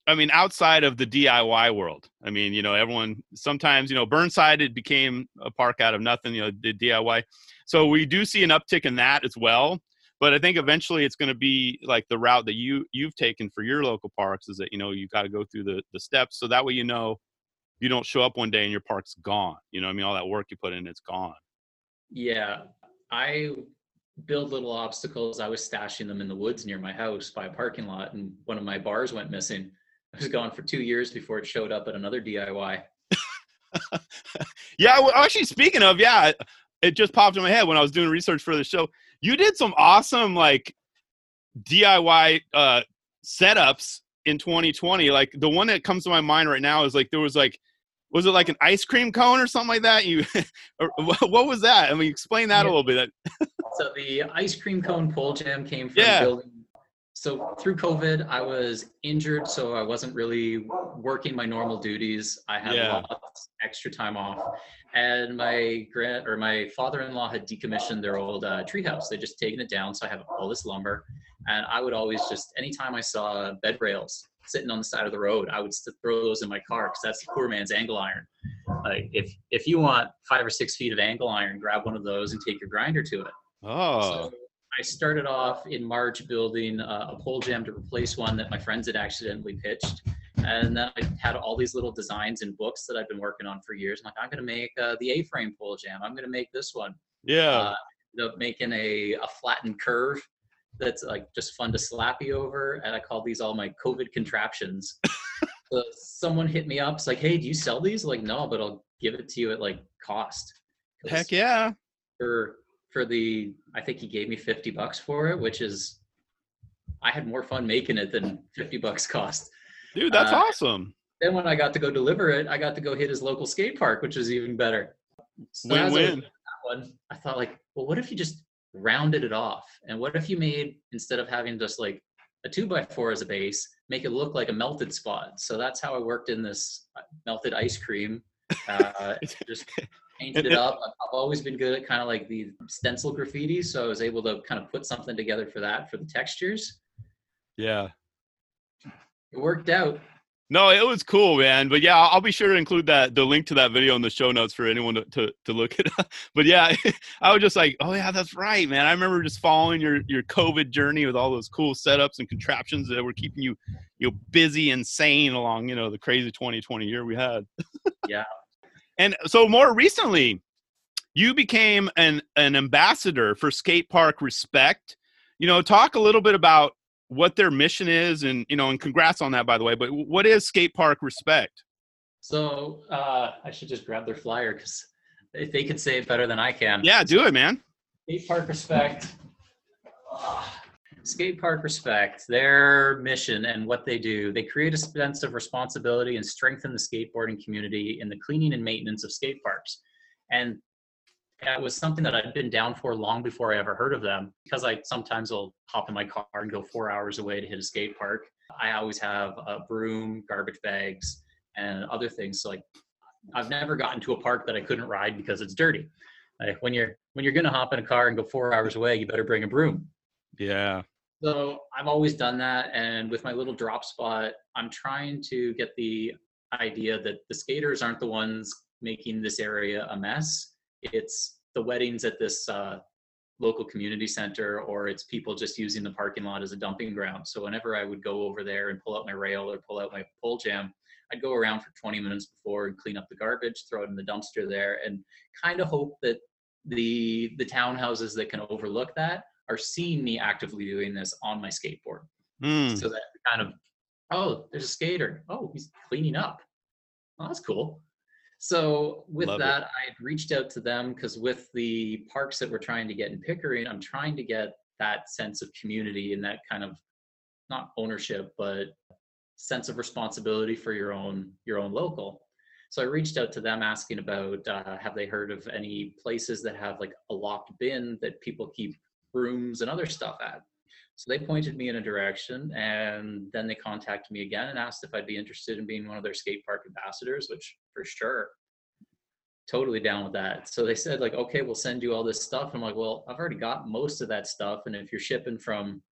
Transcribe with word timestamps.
I 0.09 0.15
mean, 0.15 0.31
outside 0.33 0.85
of 0.85 0.97
the 0.97 1.05
DIY 1.05 1.75
world, 1.75 2.09
I 2.23 2.31
mean, 2.31 2.53
you 2.53 2.63
know, 2.63 2.75
everyone 2.75 3.25
sometimes, 3.35 3.91
you 3.91 3.97
know, 3.97 4.07
Burnside 4.07 4.61
it 4.61 4.73
became 4.73 5.29
a 5.41 5.51
park 5.51 5.81
out 5.81 5.95
of 5.95 6.01
nothing, 6.01 6.33
you 6.33 6.43
know, 6.43 6.53
the 6.61 6.73
DIY. 6.73 7.25
So 7.67 7.89
we 7.89 8.07
do 8.07 8.25
see 8.25 8.45
an 8.45 8.51
uptick 8.51 8.85
in 8.85 8.95
that 8.97 9.25
as 9.25 9.35
well. 9.37 9.81
But 10.21 10.33
I 10.33 10.39
think 10.39 10.59
eventually 10.59 11.05
it's 11.05 11.17
going 11.17 11.29
to 11.29 11.35
be 11.35 11.81
like 11.83 12.07
the 12.09 12.19
route 12.19 12.47
that 12.47 12.55
you 12.55 12.87
you've 12.93 13.17
taken 13.17 13.51
for 13.53 13.65
your 13.65 13.83
local 13.83 14.13
parks 14.17 14.49
is 14.49 14.57
that 14.59 14.69
you 14.71 14.79
know 14.79 14.93
you've 14.93 15.11
got 15.11 15.23
to 15.23 15.29
go 15.29 15.45
through 15.45 15.65
the 15.65 15.83
the 15.93 16.01
steps 16.01 16.39
so 16.39 16.47
that 16.47 16.65
way 16.65 16.73
you 16.73 16.85
know 16.85 17.17
you 17.81 17.89
don't 17.89 18.07
show 18.07 18.23
up 18.23 18.37
one 18.37 18.51
day 18.51 18.63
and 18.63 18.73
your 18.73 18.81
park's 18.81 19.17
gone. 19.23 19.59
You 19.73 19.81
know, 19.81 19.89
I 19.89 19.93
mean, 19.93 20.07
all 20.07 20.15
that 20.15 20.29
work 20.29 20.47
you 20.51 20.57
put 20.63 20.73
in, 20.73 20.87
it's 20.87 21.01
gone. 21.01 21.35
Yeah, 22.11 22.61
I 23.11 23.51
build 24.25 24.51
little 24.51 24.73
obstacles. 24.73 25.41
I 25.41 25.49
was 25.49 25.69
stashing 25.69 26.09
them 26.09 26.21
in 26.21 26.29
the 26.29 26.35
woods 26.35 26.65
near 26.65 26.79
my 26.79 26.93
house 26.93 27.31
by 27.31 27.47
a 27.47 27.53
parking 27.53 27.87
lot, 27.87 28.15
and 28.15 28.33
one 28.47 28.57
of 28.57 28.65
my 28.65 28.79
bars 28.79 29.13
went 29.13 29.31
missing 29.31 29.71
it 30.17 30.21
was 30.21 30.29
gone 30.29 30.51
for 30.51 30.63
two 30.63 30.81
years 30.81 31.11
before 31.11 31.39
it 31.39 31.47
showed 31.47 31.71
up 31.71 31.89
at 31.89 31.95
another 31.95 32.23
DIY. 32.23 32.83
yeah, 34.79 34.99
well, 34.99 35.13
actually, 35.15 35.45
speaking 35.45 35.83
of, 35.83 35.99
yeah, 36.01 36.33
it 36.81 36.93
just 36.93 37.13
popped 37.13 37.37
in 37.37 37.43
my 37.43 37.51
head 37.51 37.69
when 37.69 37.77
I 37.77 37.83
was 37.83 37.91
doing 37.91 38.09
research 38.09 38.43
for 38.43 38.57
the 38.57 38.65
show. 38.65 38.89
You 39.21 39.37
did 39.37 39.57
some 39.57 39.75
awesome 39.77 40.35
like 40.35 40.75
DIY 41.65 42.41
uh, 42.55 42.83
setups 43.25 44.01
in 44.25 44.39
2020. 44.39 45.11
Like 45.11 45.33
the 45.35 45.51
one 45.51 45.67
that 45.67 45.85
comes 45.85 46.05
to 46.05 46.11
my 46.11 46.21
mind 46.21 46.49
right 46.49 46.63
now 46.63 46.85
is 46.85 46.95
like 46.95 47.11
there 47.11 47.21
was 47.21 47.37
like 47.37 47.59
was 48.11 48.25
it 48.25 48.31
like 48.31 48.49
an 48.49 48.57
ice 48.61 48.85
cream 48.85 49.13
cone 49.13 49.41
or 49.41 49.47
something 49.47 49.69
like 49.69 49.83
that? 49.83 50.07
You, 50.07 50.25
or 50.81 50.91
what 50.99 51.47
was 51.47 51.61
that? 51.61 51.91
I 51.91 51.95
mean, 51.95 52.11
explain 52.11 52.49
that 52.49 52.65
yeah. 52.65 52.71
a 52.71 52.73
little 52.73 52.85
bit. 52.85 53.11
so 53.79 53.91
the 53.95 54.23
ice 54.35 54.55
cream 54.55 54.83
cone 54.83 55.13
pole 55.13 55.33
jam 55.33 55.65
came 55.65 55.89
from 55.89 56.03
yeah. 56.03 56.21
building 56.21 56.57
so 57.19 57.57
through 57.59 57.77
COVID, 57.77 58.29
I 58.29 58.43
was 58.43 58.91
injured, 59.03 59.49
so 59.49 59.73
I 59.73 59.81
wasn't 59.81 60.15
really 60.15 60.67
working 60.99 61.35
my 61.35 61.47
normal 61.47 61.79
duties. 61.79 62.39
I 62.47 62.59
had 62.59 62.75
yeah. 62.75 62.93
lots 62.93 63.49
extra 63.65 63.91
time 63.91 64.19
off, 64.19 64.39
and 64.93 65.35
my 65.35 65.89
grand 65.95 66.29
or 66.29 66.37
my 66.37 66.69
father-in-law 66.77 67.31
had 67.31 67.49
decommissioned 67.49 68.03
their 68.03 68.19
old 68.19 68.45
uh, 68.45 68.65
treehouse. 68.65 69.09
They 69.09 69.17
just 69.17 69.39
taken 69.39 69.61
it 69.61 69.71
down, 69.71 69.95
so 69.95 70.05
I 70.07 70.11
have 70.11 70.25
all 70.29 70.47
this 70.47 70.67
lumber, 70.67 71.07
and 71.49 71.65
I 71.73 71.81
would 71.81 71.95
always 71.95 72.21
just 72.29 72.53
anytime 72.59 72.95
I 72.95 73.01
saw 73.01 73.51
bed 73.63 73.79
rails 73.81 74.29
sitting 74.45 74.71
on 74.71 74.77
the 74.77 74.85
side 74.85 75.07
of 75.07 75.11
the 75.11 75.19
road, 75.19 75.49
I 75.49 75.61
would 75.61 75.73
throw 76.03 76.23
those 76.23 76.43
in 76.43 76.51
my 76.51 76.61
car 76.69 76.89
because 76.89 77.01
that's 77.03 77.25
the 77.25 77.33
poor 77.33 77.49
man's 77.49 77.73
angle 77.73 77.97
iron. 77.97 78.27
Like 78.85 79.09
if 79.15 79.35
if 79.51 79.67
you 79.67 79.79
want 79.79 80.11
five 80.29 80.45
or 80.45 80.51
six 80.51 80.77
feet 80.77 80.93
of 80.93 80.99
angle 80.99 81.31
iron, 81.31 81.59
grab 81.59 81.87
one 81.87 81.97
of 81.97 82.05
those 82.05 82.33
and 82.33 82.43
take 82.47 82.61
your 82.61 82.69
grinder 82.69 83.03
to 83.03 83.23
it. 83.23 83.33
Oh. 83.67 84.31
So, 84.31 84.33
I 84.79 84.83
started 84.83 85.27
off 85.27 85.67
in 85.67 85.83
March 85.83 86.29
building 86.29 86.81
uh, 86.81 87.11
a 87.13 87.17
pole 87.23 87.41
jam 87.41 87.65
to 87.65 87.73
replace 87.73 88.17
one 88.17 88.37
that 88.37 88.51
my 88.51 88.59
friends 88.59 88.87
had 88.87 88.97
accidentally 88.97 89.55
pitched. 89.55 90.03
And 90.37 90.77
then 90.77 90.91
I 90.97 91.03
had 91.19 91.35
all 91.35 91.57
these 91.57 91.75
little 91.75 91.91
designs 91.91 92.43
and 92.43 92.57
books 92.59 92.85
that 92.87 92.97
I've 92.97 93.09
been 93.09 93.19
working 93.19 93.47
on 93.47 93.61
for 93.67 93.73
years. 93.73 94.03
I'm 94.05 94.09
like, 94.11 94.15
I'm 94.23 94.29
going 94.29 94.47
to 94.47 94.55
make 94.55 94.71
uh, 94.81 94.97
the 95.01 95.11
A-frame 95.13 95.55
pole 95.59 95.77
jam. 95.77 96.01
I'm 96.03 96.13
going 96.13 96.25
to 96.25 96.31
make 96.31 96.53
this 96.53 96.73
one. 96.75 96.95
Yeah. 97.25 97.59
Uh, 97.59 97.75
ended 98.19 98.33
up 98.33 98.39
making 98.39 98.73
a, 98.73 99.15
a 99.15 99.27
flattened 99.41 99.81
curve 99.81 100.21
that's 100.79 101.03
like 101.03 101.27
just 101.35 101.55
fun 101.55 101.73
to 101.73 101.79
slap 101.79 102.21
you 102.21 102.35
over. 102.37 102.83
And 102.85 102.95
I 102.95 103.01
call 103.01 103.23
these 103.23 103.41
all 103.41 103.55
my 103.55 103.73
COVID 103.85 104.13
contraptions. 104.13 104.99
so 105.73 105.83
someone 105.93 106.47
hit 106.47 106.67
me 106.67 106.81
up. 106.81 106.95
It's 106.95 107.07
like, 107.07 107.19
hey, 107.19 107.39
do 107.39 107.47
you 107.47 107.55
sell 107.55 107.81
these? 107.81 108.05
Like, 108.05 108.23
no, 108.23 108.47
but 108.47 108.61
I'll 108.61 108.85
give 109.01 109.15
it 109.15 109.29
to 109.31 109.41
you 109.41 109.53
at 109.53 109.61
like 109.61 109.83
cost. 110.05 110.53
Heck 111.09 111.33
yeah. 111.33 111.73
For 112.19 112.57
for 112.97 113.05
the 113.05 113.53
I 113.75 113.83
think 113.83 113.99
he 113.99 114.07
gave 114.07 114.27
me 114.27 114.37
50 114.37 114.71
bucks 114.71 114.99
for 114.99 115.29
it, 115.29 115.39
which 115.39 115.61
is 115.61 116.01
I 117.03 117.11
had 117.11 117.29
more 117.29 117.43
fun 117.43 117.67
making 117.67 117.99
it 117.99 118.11
than 118.11 118.39
50 118.55 118.79
bucks 118.79 119.07
cost. 119.07 119.51
Dude, 119.95 120.15
that's 120.15 120.33
uh, 120.33 120.37
awesome. 120.37 120.95
Then 121.21 121.35
when 121.35 121.47
I 121.47 121.57
got 121.57 121.75
to 121.75 121.79
go 121.79 121.91
deliver 121.91 122.31
it, 122.31 122.47
I 122.49 122.57
got 122.57 122.75
to 122.77 122.81
go 122.81 122.95
hit 122.95 123.11
his 123.11 123.21
local 123.21 123.47
skate 123.47 123.79
park, 123.79 124.01
which 124.01 124.17
was 124.17 124.33
even 124.33 124.57
better. 124.57 124.97
So 125.53 125.75
win 125.75 125.93
win. 125.93 126.23
One, 126.63 126.95
I 127.11 127.17
thought 127.17 127.37
like, 127.37 127.59
well, 127.75 127.87
what 127.87 127.99
if 127.99 128.11
you 128.11 128.17
just 128.17 128.43
rounded 128.73 129.25
it 129.25 129.33
off? 129.35 129.67
And 129.87 130.01
what 130.01 130.17
if 130.17 130.31
you 130.31 130.39
made 130.39 130.77
instead 130.93 131.19
of 131.19 131.29
having 131.29 131.59
just 131.59 131.79
like 131.79 132.03
a 132.47 132.49
two 132.49 132.67
by 132.67 132.83
four 132.83 133.13
as 133.13 133.21
a 133.21 133.27
base, 133.27 133.69
make 133.91 134.07
it 134.07 134.11
look 134.11 134.35
like 134.35 134.49
a 134.49 134.55
melted 134.55 134.91
spot? 134.91 135.39
So 135.39 135.59
that's 135.59 135.83
how 135.83 135.95
I 135.95 135.99
worked 135.99 136.31
in 136.31 136.41
this 136.41 136.87
uh, 136.97 137.03
melted 137.27 137.53
ice 137.53 137.77
cream. 137.77 138.23
Uh, 138.67 139.17
just 139.47 139.69
painted 140.19 140.47
it 140.47 140.53
up. 140.53 140.81
I've 140.85 141.13
always 141.13 141.41
been 141.41 141.57
good 141.57 141.79
at 141.79 141.87
kind 141.87 142.01
of 142.01 142.09
like 142.09 142.29
the 142.29 142.53
stencil 142.69 143.13
graffiti, 143.13 143.63
so 143.63 143.85
I 143.85 143.89
was 143.89 144.03
able 144.03 144.23
to 144.25 144.41
kind 144.43 144.63
of 144.63 144.71
put 144.71 144.87
something 144.87 145.17
together 145.17 145.47
for 145.47 145.61
that 145.61 145.91
for 145.91 145.97
the 145.97 146.05
textures. 146.05 146.81
Yeah, 147.57 147.89
it 148.85 149.39
worked 149.39 149.69
out. 149.69 150.01
No, 150.49 150.71
it 150.71 150.87
was 150.87 151.03
cool, 151.03 151.39
man. 151.39 151.69
But 151.69 151.83
yeah, 151.83 151.99
I'll 151.99 152.21
be 152.21 152.31
sure 152.31 152.53
to 152.53 152.55
include 152.55 152.87
that 152.87 153.17
the 153.17 153.25
link 153.25 153.47
to 153.47 153.55
that 153.55 153.73
video 153.73 153.97
in 153.97 154.03
the 154.03 154.11
show 154.11 154.31
notes 154.31 154.55
for 154.55 154.67
anyone 154.67 154.95
to, 154.95 155.05
to, 155.07 155.33
to 155.45 155.53
look 155.53 155.77
at. 155.81 155.87
But 156.35 156.45
yeah, 156.45 156.75
I 157.21 157.33
was 157.33 157.41
just 157.41 157.57
like, 157.57 157.77
oh 157.81 157.95
yeah, 157.95 158.13
that's 158.13 158.35
right, 158.35 158.69
man. 158.69 158.87
I 158.87 158.93
remember 158.93 159.23
just 159.23 159.41
following 159.41 159.81
your 159.81 160.03
your 160.07 160.23
COVID 160.25 160.71
journey 160.71 161.07
with 161.07 161.17
all 161.17 161.33
those 161.33 161.49
cool 161.49 161.75
setups 161.75 162.21
and 162.21 162.29
contraptions 162.29 162.89
that 162.89 163.03
were 163.03 163.13
keeping 163.13 163.43
you 163.43 163.57
you 163.99 164.09
know 164.09 164.17
busy 164.31 164.71
and 164.71 164.87
sane 164.87 165.33
along 165.33 165.69
you 165.69 165.75
know 165.75 165.91
the 165.91 165.99
crazy 165.99 166.31
2020 166.31 166.87
year 166.87 167.05
we 167.05 167.17
had. 167.17 167.45
yeah, 168.09 168.25
and 168.99 169.17
so 169.27 169.49
more 169.49 169.75
recently, 169.75 170.43
you 171.15 171.35
became 171.35 171.91
an 171.97 172.23
an 172.37 172.57
ambassador 172.57 173.35
for 173.35 173.51
Skate 173.51 173.89
Park 173.89 174.21
Respect. 174.21 174.97
You 175.39 175.47
know, 175.47 175.63
talk 175.63 175.95
a 175.95 176.01
little 176.01 176.21
bit 176.21 176.35
about 176.35 176.73
what 177.09 177.37
their 177.37 177.51
mission 177.51 177.89
is, 177.89 178.23
and 178.23 178.45
you 178.49 178.57
know, 178.57 178.71
and 178.71 178.81
congrats 178.81 179.21
on 179.21 179.33
that, 179.33 179.47
by 179.47 179.59
the 179.59 179.65
way. 179.65 179.75
But 179.75 179.91
what 179.91 180.27
is 180.27 180.47
Skate 180.47 180.75
Park 180.75 180.99
Respect? 181.03 181.63
So 182.21 182.83
uh, 182.91 183.33
I 183.45 183.51
should 183.51 183.69
just 183.69 183.87
grab 183.87 184.05
their 184.05 184.15
flyer 184.15 184.53
because 184.53 184.85
if 185.33 185.53
they 185.53 185.65
could 185.65 185.81
say 185.81 185.99
it 185.99 186.09
better 186.09 186.27
than 186.27 186.39
I 186.39 186.53
can. 186.53 186.81
Yeah, 186.83 187.05
do 187.05 187.25
it, 187.25 187.33
man. 187.33 187.63
Skate 188.03 188.27
Park 188.27 188.49
Respect. 188.49 189.15
Skate 191.07 191.41
Park 191.41 191.63
Respect, 191.63 192.25
their 192.29 192.99
mission 192.99 193.45
and 193.45 193.65
what 193.65 193.87
they 193.87 193.99
do, 193.99 194.33
they 194.33 194.43
create 194.43 194.75
a 194.75 194.77
sense 194.77 195.23
of 195.23 195.35
responsibility 195.35 196.17
and 196.17 196.27
strengthen 196.27 196.73
the 196.73 196.79
skateboarding 196.79 197.43
community 197.43 197.99
in 198.01 198.09
the 198.09 198.19
cleaning 198.19 198.53
and 198.55 198.65
maintenance 198.65 199.05
of 199.05 199.13
skate 199.13 199.41
parks. 199.43 199.83
And 200.33 200.59
that 201.43 201.61
was 201.61 201.77
something 201.77 202.03
that 202.03 202.15
I'd 202.15 202.35
been 202.35 202.51
down 202.51 202.75
for 202.75 202.95
long 202.95 203.23
before 203.23 203.55
I 203.55 203.59
ever 203.59 203.75
heard 203.75 203.95
of 203.95 204.03
them 204.03 204.33
because 204.45 204.65
I 204.65 204.81
sometimes 204.83 205.31
will 205.31 205.55
hop 205.67 205.89
in 205.89 205.95
my 205.95 206.05
car 206.05 206.27
and 206.35 206.51
go 206.51 206.63
four 206.63 206.91
hours 206.91 207.19
away 207.19 207.41
to 207.41 207.47
hit 207.47 207.59
a 207.59 207.63
skate 207.63 207.97
park. 207.97 208.27
I 208.61 208.73
always 208.73 208.99
have 208.99 209.39
a 209.47 209.61
broom, 209.69 210.25
garbage 210.29 210.59
bags, 210.63 211.23
and 211.57 211.85
other 211.85 212.09
things. 212.09 212.43
So 212.43 212.49
like 212.49 212.63
I've 213.35 213.51
never 213.51 213.77
gotten 213.77 214.01
to 214.03 214.13
a 214.13 214.21
park 214.21 214.47
that 214.47 214.57
I 214.57 214.61
couldn't 214.61 214.87
ride 214.87 215.17
because 215.17 215.41
it's 215.41 215.55
dirty. 215.55 215.89
Like 216.41 216.61
when 216.63 216.75
you're 216.75 216.97
when 217.13 217.25
you're 217.25 217.33
gonna 217.33 217.51
hop 217.51 217.73
in 217.73 217.79
a 217.79 217.87
car 217.87 218.09
and 218.09 218.17
go 218.17 218.25
four 218.25 218.53
hours 218.53 218.75
away, 218.75 218.97
you 218.97 219.07
better 219.07 219.25
bring 219.25 219.45
a 219.45 219.49
broom. 219.49 219.87
Yeah. 220.39 220.83
So 221.23 221.61
I've 221.77 221.87
always 221.87 222.15
done 222.15 222.39
that. 222.39 222.71
And 222.75 223.11
with 223.11 223.25
my 223.25 223.33
little 223.33 223.55
drop 223.55 223.85
spot, 223.85 224.33
I'm 224.55 224.71
trying 224.71 225.23
to 225.31 225.55
get 225.55 225.71
the 225.77 226.15
idea 226.61 227.01
that 227.03 227.21
the 227.29 227.35
skaters 227.35 227.83
aren't 227.83 228.01
the 228.01 228.07
ones 228.07 228.53
making 228.83 229.23
this 229.23 229.41
area 229.41 229.87
a 229.91 229.97
mess. 229.97 230.53
It's 230.83 231.39
the 231.55 231.63
weddings 231.63 232.05
at 232.05 232.19
this 232.19 232.49
uh, 232.49 232.81
local 233.41 233.65
community 233.65 234.07
center, 234.07 234.61
or 234.61 234.89
it's 234.89 235.05
people 235.05 235.35
just 235.35 235.59
using 235.59 235.83
the 235.83 235.91
parking 235.91 236.25
lot 236.25 236.43
as 236.43 236.53
a 236.53 236.57
dumping 236.57 236.93
ground. 236.93 237.27
So 237.27 237.43
whenever 237.45 237.75
I 237.75 237.85
would 237.85 238.05
go 238.05 238.23
over 238.23 238.45
there 238.45 238.69
and 238.69 238.81
pull 238.85 238.97
out 238.97 239.07
my 239.07 239.13
rail 239.13 239.51
or 239.51 239.59
pull 239.59 239.81
out 239.81 239.93
my 239.93 240.05
pole 240.23 240.37
jam, 240.37 240.73
I'd 241.13 241.23
go 241.23 241.33
around 241.33 241.61
for 241.61 241.73
20 241.81 242.01
minutes 242.01 242.27
before 242.27 242.67
and 242.67 242.77
clean 242.77 242.97
up 242.97 243.07
the 243.09 243.17
garbage, 243.17 243.65
throw 243.69 243.85
it 243.85 243.89
in 243.89 243.97
the 243.97 244.03
dumpster 244.03 244.49
there, 244.49 244.81
and 244.85 245.01
kind 245.43 245.61
of 245.61 245.69
hope 245.69 245.97
that 246.03 246.19
the 246.67 247.33
the 247.39 247.45
townhouses 247.45 248.15
that 248.17 248.29
can 248.29 248.41
overlook 248.49 248.93
that 248.97 249.25
are 249.49 249.59
seeing 249.59 250.03
me 250.03 250.19
actively 250.19 250.65
doing 250.65 250.95
this 250.95 251.15
on 251.23 251.41
my 251.41 251.49
skateboard. 251.49 252.01
Mm. 252.43 252.79
So 252.79 252.89
that 252.89 253.03
kind 253.29 253.43
of, 253.43 253.53
oh, 254.11 254.47
there's 254.51 254.65
a 254.65 254.69
skater. 254.69 255.23
Oh, 255.29 255.51
he's 255.53 255.71
cleaning 255.89 256.17
up. 256.17 256.41
Oh, 257.19 257.27
that's 257.27 257.41
cool. 257.41 257.81
So 258.39 259.05
with 259.09 259.29
Love 259.29 259.41
it. 259.41 259.45
that, 259.45 259.63
I 259.65 259.87
had 259.87 259.95
reached 260.01 260.33
out 260.33 260.51
to 260.51 260.61
them 260.61 260.93
because 260.93 261.19
with 261.19 261.49
the 261.55 262.05
parks 262.13 262.39
that 262.39 262.51
we're 262.51 262.59
trying 262.59 262.89
to 262.89 262.95
get 262.95 263.11
in 263.11 263.21
Pickering, 263.21 263.67
I'm 263.67 263.81
trying 263.81 264.17
to 264.17 264.23
get 264.23 264.53
that 264.79 265.09
sense 265.11 265.41
of 265.41 265.51
community 265.59 266.13
and 266.13 266.23
that 266.25 266.41
kind 266.51 266.63
of 266.63 266.77
not 267.49 267.71
ownership, 267.79 268.35
but 268.37 268.67
sense 269.37 269.69
of 269.69 269.79
responsibility 269.79 270.55
for 270.55 270.73
your 270.73 270.93
own 270.93 271.31
your 271.45 271.59
own 271.59 271.73
local. 271.73 272.23
So 272.71 272.83
I 272.83 272.87
reached 272.87 273.17
out 273.17 273.33
to 273.33 273.41
them 273.41 273.63
asking 273.63 273.99
about 273.99 274.47
uh, 274.49 274.77
have 274.79 274.95
they 274.95 275.07
heard 275.07 275.31
of 275.31 275.47
any 275.49 275.95
places 276.03 276.43
that 276.43 276.57
have 276.57 276.81
like 276.81 276.93
a 277.11 277.15
locked 277.15 277.53
bin 277.59 277.99
that 278.03 278.21
people 278.21 278.49
keep 278.49 278.77
brooms 279.17 279.63
and 279.63 279.71
other 279.71 279.87
stuff 279.87 280.19
at. 280.23 280.43
So 280.97 281.11
they 281.11 281.19
pointed 281.19 281.57
me 281.57 281.69
in 281.71 281.77
a 281.77 281.81
direction 281.81 282.53
and 282.55 283.27
then 283.33 283.47
they 283.47 283.55
contacted 283.55 284.11
me 284.11 284.23
again 284.23 284.49
and 284.49 284.59
asked 284.59 284.85
if 284.85 284.95
I'd 284.95 285.07
be 285.07 285.17
interested 285.17 285.59
in 285.59 285.67
being 285.67 285.89
one 285.89 285.97
of 285.97 286.03
their 286.03 286.15
skate 286.15 286.45
park 286.45 286.63
ambassadors, 286.67 287.29
which 287.31 287.57
for 287.73 287.85
sure. 287.85 288.29
Totally 289.51 289.81
down 289.81 290.05
with 290.05 290.13
that. 290.15 290.49
So 290.49 290.67
they 290.67 290.75
said, 290.75 291.01
like, 291.01 291.15
okay, 291.15 291.41
we'll 291.43 291.55
send 291.55 291.83
you 291.83 291.95
all 291.95 292.05
this 292.05 292.23
stuff. 292.23 292.51
I'm 292.53 292.61
like, 292.61 292.77
well, 292.77 293.05
I've 293.09 293.19
already 293.19 293.37
got 293.37 293.69
most 293.69 294.01
of 294.03 294.09
that 294.09 294.27
stuff. 294.27 294.63
And 294.67 294.75
if 294.75 294.93
you're 294.93 295.01
shipping 295.01 295.39
from 295.39 295.83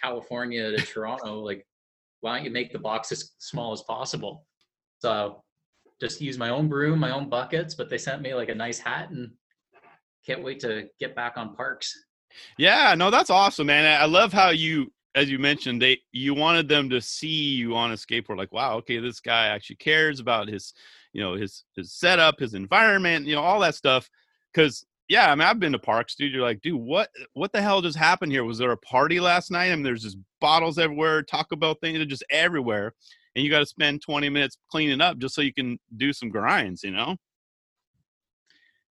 California 0.00 0.70
to 0.70 0.86
Toronto, 0.86 1.40
like, 1.40 1.66
why 2.20 2.36
don't 2.36 2.44
you 2.44 2.50
make 2.50 2.72
the 2.72 2.78
box 2.78 3.12
as 3.12 3.32
small 3.38 3.72
as 3.72 3.82
possible? 3.82 4.46
So 5.00 5.42
just 6.00 6.20
use 6.20 6.38
my 6.38 6.50
own 6.50 6.68
broom, 6.68 6.98
my 6.98 7.10
own 7.10 7.28
buckets, 7.28 7.74
but 7.74 7.90
they 7.90 7.98
sent 7.98 8.22
me 8.22 8.34
like 8.34 8.48
a 8.48 8.54
nice 8.54 8.78
hat 8.78 9.10
and 9.10 9.32
can't 10.24 10.44
wait 10.44 10.60
to 10.60 10.86
get 10.98 11.16
back 11.16 11.34
on 11.36 11.56
parks. 11.56 11.94
Yeah, 12.58 12.94
no, 12.96 13.10
that's 13.10 13.30
awesome, 13.30 13.66
man. 13.66 14.00
I 14.00 14.06
love 14.06 14.32
how 14.32 14.50
you, 14.50 14.92
as 15.14 15.30
you 15.30 15.38
mentioned, 15.38 15.82
they 15.82 15.98
you 16.12 16.34
wanted 16.34 16.68
them 16.68 16.88
to 16.90 17.00
see 17.00 17.54
you 17.54 17.74
on 17.74 17.92
a 17.92 17.94
skateboard. 17.94 18.38
Like, 18.38 18.52
wow, 18.52 18.76
okay, 18.78 18.98
this 18.98 19.20
guy 19.20 19.48
actually 19.48 19.76
cares 19.76 20.20
about 20.20 20.48
his, 20.48 20.74
you 21.12 21.22
know, 21.22 21.34
his 21.34 21.64
his 21.76 21.92
setup, 21.92 22.38
his 22.38 22.54
environment, 22.54 23.26
you 23.26 23.34
know, 23.34 23.42
all 23.42 23.60
that 23.60 23.74
stuff. 23.74 24.08
Because 24.52 24.84
yeah, 25.08 25.30
I 25.30 25.34
mean, 25.34 25.48
I've 25.48 25.58
been 25.58 25.72
to 25.72 25.78
parks, 25.78 26.14
dude. 26.14 26.32
You're 26.32 26.42
like, 26.42 26.60
dude, 26.62 26.80
what 26.80 27.10
what 27.34 27.52
the 27.52 27.60
hell 27.60 27.82
just 27.82 27.98
happened 27.98 28.32
here? 28.32 28.44
Was 28.44 28.58
there 28.58 28.70
a 28.72 28.76
party 28.78 29.18
last 29.18 29.50
night? 29.50 29.72
I 29.72 29.74
mean, 29.74 29.82
there's 29.82 30.04
just 30.04 30.18
bottles 30.40 30.78
everywhere, 30.78 31.22
Taco 31.22 31.56
Bell 31.56 31.74
things 31.74 31.98
are 31.98 32.04
just 32.04 32.24
everywhere, 32.30 32.94
and 33.34 33.44
you 33.44 33.50
got 33.50 33.60
to 33.60 33.66
spend 33.66 34.02
20 34.02 34.28
minutes 34.28 34.58
cleaning 34.70 35.00
up 35.00 35.18
just 35.18 35.34
so 35.34 35.42
you 35.42 35.52
can 35.52 35.78
do 35.96 36.12
some 36.12 36.30
grinds, 36.30 36.82
you 36.82 36.90
know? 36.90 37.16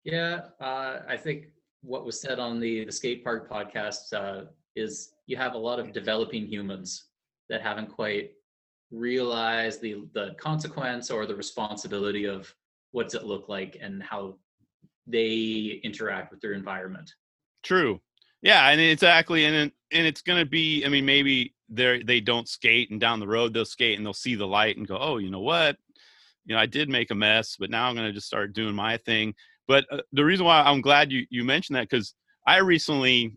Yeah, 0.04 0.42
uh, 0.60 1.00
I 1.08 1.16
think 1.16 1.46
what 1.86 2.04
was 2.04 2.20
said 2.20 2.38
on 2.38 2.58
the 2.58 2.84
the 2.84 2.92
skate 2.92 3.22
park 3.22 3.48
podcast 3.50 4.12
uh, 4.12 4.46
is 4.74 5.12
you 5.26 5.36
have 5.36 5.54
a 5.54 5.58
lot 5.58 5.78
of 5.78 5.92
developing 5.92 6.46
humans 6.46 7.06
that 7.48 7.62
haven't 7.62 7.88
quite 7.88 8.32
realized 8.90 9.80
the 9.80 10.04
the 10.12 10.34
consequence 10.38 11.10
or 11.10 11.26
the 11.26 11.34
responsibility 11.34 12.24
of 12.26 12.52
what's 12.90 13.14
it 13.14 13.24
look 13.24 13.48
like 13.48 13.78
and 13.80 14.02
how 14.02 14.36
they 15.06 15.80
interact 15.84 16.32
with 16.32 16.40
their 16.40 16.52
environment. 16.52 17.14
True. 17.62 18.00
Yeah, 18.42 18.68
and 18.68 18.80
exactly, 18.80 19.44
and 19.44 19.72
and 19.92 20.06
it's 20.06 20.22
gonna 20.22 20.44
be. 20.44 20.84
I 20.84 20.88
mean, 20.88 21.04
maybe 21.04 21.54
they 21.68 22.02
they 22.02 22.20
don't 22.20 22.48
skate, 22.48 22.90
and 22.90 23.00
down 23.00 23.20
the 23.20 23.26
road 23.26 23.54
they'll 23.54 23.64
skate, 23.64 23.96
and 23.96 24.04
they'll 24.04 24.12
see 24.12 24.34
the 24.34 24.46
light 24.46 24.76
and 24.76 24.86
go, 24.86 24.98
oh, 25.00 25.18
you 25.18 25.30
know 25.30 25.40
what? 25.40 25.76
You 26.44 26.54
know, 26.54 26.60
I 26.60 26.66
did 26.66 26.88
make 26.88 27.10
a 27.10 27.14
mess, 27.14 27.56
but 27.58 27.70
now 27.70 27.88
I'm 27.88 27.96
gonna 27.96 28.12
just 28.12 28.26
start 28.26 28.52
doing 28.52 28.74
my 28.74 28.98
thing. 28.98 29.34
But 29.68 29.84
uh, 29.90 29.98
the 30.12 30.24
reason 30.24 30.46
why 30.46 30.62
I'm 30.62 30.80
glad 30.80 31.10
you 31.12 31.26
you 31.30 31.44
mentioned 31.44 31.76
that 31.76 31.88
because 31.88 32.14
I 32.46 32.58
recently 32.58 33.32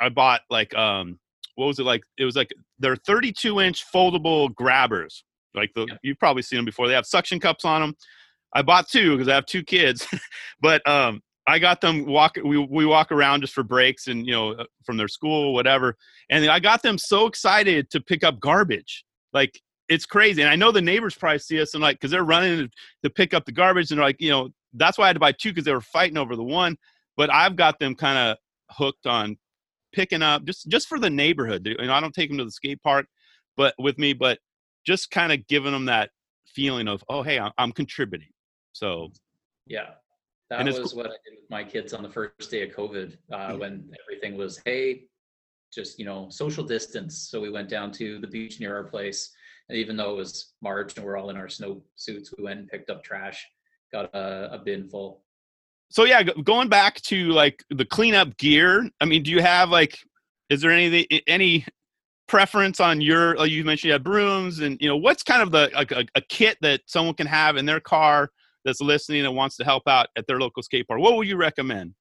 I 0.00 0.08
bought 0.08 0.42
like 0.50 0.74
um 0.74 1.18
what 1.56 1.66
was 1.66 1.78
it 1.78 1.84
like? 1.84 2.02
It 2.18 2.24
was 2.24 2.36
like 2.36 2.50
they're 2.78 2.96
32 2.96 3.60
inch 3.60 3.84
foldable 3.94 4.54
grabbers. 4.54 5.24
Like 5.54 5.70
the 5.74 5.86
Yeah. 5.88 5.96
you've 6.02 6.18
probably 6.18 6.42
seen 6.42 6.58
them 6.58 6.64
before. 6.64 6.88
They 6.88 6.94
have 6.94 7.06
suction 7.06 7.40
cups 7.40 7.64
on 7.64 7.80
them. 7.80 7.94
I 8.54 8.62
bought 8.62 8.88
two 8.88 9.12
because 9.16 9.28
I 9.28 9.34
have 9.34 9.46
two 9.46 9.62
kids, 9.62 10.06
but 10.60 10.86
um 10.88 11.20
I 11.46 11.58
got 11.58 11.80
them 11.80 12.06
walk. 12.06 12.36
We 12.42 12.58
we 12.58 12.86
walk 12.86 13.10
around 13.10 13.40
just 13.40 13.52
for 13.52 13.64
breaks 13.64 14.06
and 14.06 14.26
you 14.26 14.32
know 14.32 14.52
uh, 14.52 14.64
from 14.84 14.96
their 14.96 15.08
school, 15.08 15.54
whatever. 15.54 15.96
And 16.30 16.44
I 16.48 16.60
got 16.60 16.82
them 16.82 16.98
so 16.98 17.26
excited 17.26 17.90
to 17.90 18.00
pick 18.00 18.22
up 18.22 18.38
garbage. 18.40 19.04
Like 19.32 19.60
it's 19.88 20.06
crazy. 20.06 20.40
And 20.42 20.50
I 20.50 20.56
know 20.56 20.70
the 20.70 20.80
neighbors 20.80 21.14
probably 21.14 21.40
see 21.40 21.60
us 21.60 21.74
and 21.74 21.82
like 21.82 21.96
because 21.96 22.10
they're 22.12 22.24
running 22.24 22.58
to, 22.58 22.70
to 23.02 23.10
pick 23.10 23.34
up 23.34 23.44
the 23.44 23.52
garbage 23.52 23.90
and 23.90 23.98
they're 23.98 24.06
like 24.06 24.20
you 24.20 24.30
know 24.30 24.50
that's 24.74 24.98
why 24.98 25.04
I 25.04 25.06
had 25.08 25.14
to 25.14 25.20
buy 25.20 25.32
two 25.32 25.50
because 25.50 25.64
they 25.64 25.72
were 25.72 25.80
fighting 25.80 26.16
over 26.16 26.36
the 26.36 26.42
one. 26.42 26.76
But 27.16 27.32
I've 27.32 27.56
got 27.56 27.78
them 27.78 27.94
kind 27.94 28.18
of 28.18 28.36
hooked 28.70 29.06
on 29.06 29.36
picking 29.92 30.22
up 30.22 30.44
just 30.44 30.68
just 30.68 30.88
for 30.88 30.98
the 30.98 31.10
neighborhood. 31.10 31.66
You 31.66 31.86
know, 31.86 31.92
I 31.92 32.00
don't 32.00 32.14
take 32.14 32.30
them 32.30 32.38
to 32.38 32.44
the 32.44 32.50
skate 32.50 32.82
park, 32.82 33.06
but 33.56 33.74
with 33.78 33.98
me, 33.98 34.12
but 34.12 34.38
just 34.86 35.10
kind 35.10 35.32
of 35.32 35.46
giving 35.46 35.72
them 35.72 35.84
that 35.86 36.10
feeling 36.46 36.88
of 36.88 37.04
oh 37.08 37.22
hey 37.22 37.38
I'm, 37.38 37.52
I'm 37.58 37.72
contributing. 37.72 38.28
So 38.72 39.10
Yeah. 39.66 39.90
That 40.50 40.66
was 40.66 40.94
what 40.94 41.06
I 41.06 41.16
did 41.24 41.38
with 41.40 41.48
my 41.48 41.64
kids 41.64 41.94
on 41.94 42.02
the 42.02 42.10
first 42.10 42.50
day 42.50 42.62
of 42.68 42.74
COVID 42.76 43.16
uh, 43.32 43.52
Mhm. 43.52 43.58
when 43.58 43.94
everything 44.02 44.36
was, 44.36 44.60
hey, 44.66 45.04
just, 45.72 45.98
you 45.98 46.04
know, 46.04 46.28
social 46.28 46.62
distance. 46.62 47.16
So 47.30 47.40
we 47.40 47.48
went 47.48 47.70
down 47.70 47.90
to 47.92 48.18
the 48.18 48.26
beach 48.26 48.60
near 48.60 48.76
our 48.76 48.84
place. 48.84 49.34
And 49.70 49.78
even 49.78 49.96
though 49.96 50.12
it 50.12 50.16
was 50.16 50.52
March 50.60 50.94
and 50.96 51.06
we're 51.06 51.16
all 51.16 51.30
in 51.30 51.38
our 51.38 51.48
snow 51.48 51.82
suits, 51.96 52.34
we 52.36 52.44
went 52.44 52.60
and 52.60 52.68
picked 52.68 52.90
up 52.90 53.02
trash, 53.02 53.46
got 53.92 54.12
a, 54.14 54.54
a 54.54 54.58
bin 54.58 54.88
full. 54.88 55.22
so 55.90 56.04
yeah, 56.04 56.22
going 56.22 56.68
back 56.68 57.00
to 57.02 57.28
like 57.28 57.62
the 57.70 57.84
cleanup 57.84 58.36
gear. 58.38 58.88
I 59.00 59.04
mean, 59.04 59.22
do 59.22 59.30
you 59.30 59.42
have 59.42 59.70
like, 59.70 59.98
is 60.50 60.60
there 60.60 60.70
any 60.70 61.06
any 61.26 61.66
preference 62.28 62.80
on 62.80 63.00
your? 63.00 63.36
Like 63.36 63.50
you 63.50 63.64
mentioned, 63.64 63.88
you 63.88 63.92
had 63.92 64.04
brooms, 64.04 64.60
and 64.60 64.78
you 64.80 64.88
know, 64.88 64.96
what's 64.96 65.22
kind 65.22 65.42
of 65.42 65.50
the 65.50 65.70
like 65.74 65.92
a, 65.92 66.04
a 66.14 66.20
kit 66.28 66.56
that 66.62 66.80
someone 66.86 67.14
can 67.14 67.26
have 67.26 67.56
in 67.56 67.66
their 67.66 67.80
car 67.80 68.30
that's 68.64 68.80
listening 68.80 69.24
and 69.26 69.34
wants 69.36 69.56
to 69.56 69.64
help 69.64 69.82
out 69.88 70.06
at 70.16 70.26
their 70.26 70.38
local 70.38 70.62
skate 70.62 70.86
park? 70.88 71.00
What 71.00 71.16
would 71.16 71.28
you 71.28 71.36
recommend? 71.36 71.94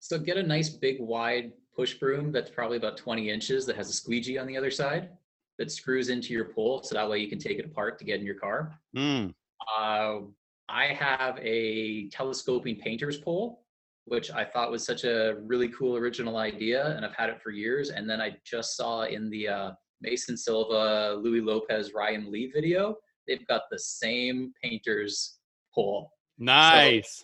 So 0.00 0.18
get 0.18 0.36
a 0.36 0.42
nice 0.42 0.68
big 0.68 1.00
wide 1.00 1.52
push 1.74 1.94
broom 1.94 2.30
that's 2.32 2.50
probably 2.50 2.76
about 2.76 2.96
20 2.96 3.30
inches 3.30 3.66
that 3.66 3.76
has 3.76 3.88
a 3.90 3.92
squeegee 3.92 4.38
on 4.38 4.46
the 4.46 4.56
other 4.56 4.70
side 4.70 5.10
that 5.58 5.72
screws 5.72 6.08
into 6.08 6.32
your 6.32 6.44
pole. 6.46 6.82
So 6.84 6.94
that 6.94 7.08
way 7.10 7.18
you 7.18 7.28
can 7.28 7.38
take 7.40 7.58
it 7.58 7.64
apart 7.64 7.98
to 7.98 8.04
get 8.04 8.20
in 8.20 8.26
your 8.26 8.36
car. 8.36 8.78
Mm, 8.96 9.34
Uh, 9.76 10.20
I 10.68 10.86
have 10.86 11.38
a 11.40 12.08
telescoping 12.10 12.76
painter's 12.76 13.18
pole, 13.18 13.64
which 14.04 14.30
I 14.30 14.44
thought 14.44 14.70
was 14.70 14.84
such 14.84 15.04
a 15.04 15.36
really 15.42 15.68
cool 15.68 15.96
original 15.96 16.36
idea, 16.36 16.94
and 16.96 17.04
I've 17.04 17.14
had 17.14 17.30
it 17.30 17.40
for 17.42 17.50
years. 17.50 17.90
And 17.90 18.08
then 18.08 18.20
I 18.20 18.36
just 18.44 18.76
saw 18.76 19.04
in 19.04 19.30
the 19.30 19.48
uh, 19.48 19.70
Mason 20.00 20.36
Silva, 20.36 21.18
Louie 21.20 21.40
Lopez, 21.40 21.92
Ryan 21.94 22.30
Lee 22.30 22.50
video, 22.54 22.96
they've 23.26 23.46
got 23.46 23.62
the 23.70 23.78
same 23.78 24.52
painter's 24.62 25.38
pole. 25.74 26.10
nice. 26.38 27.22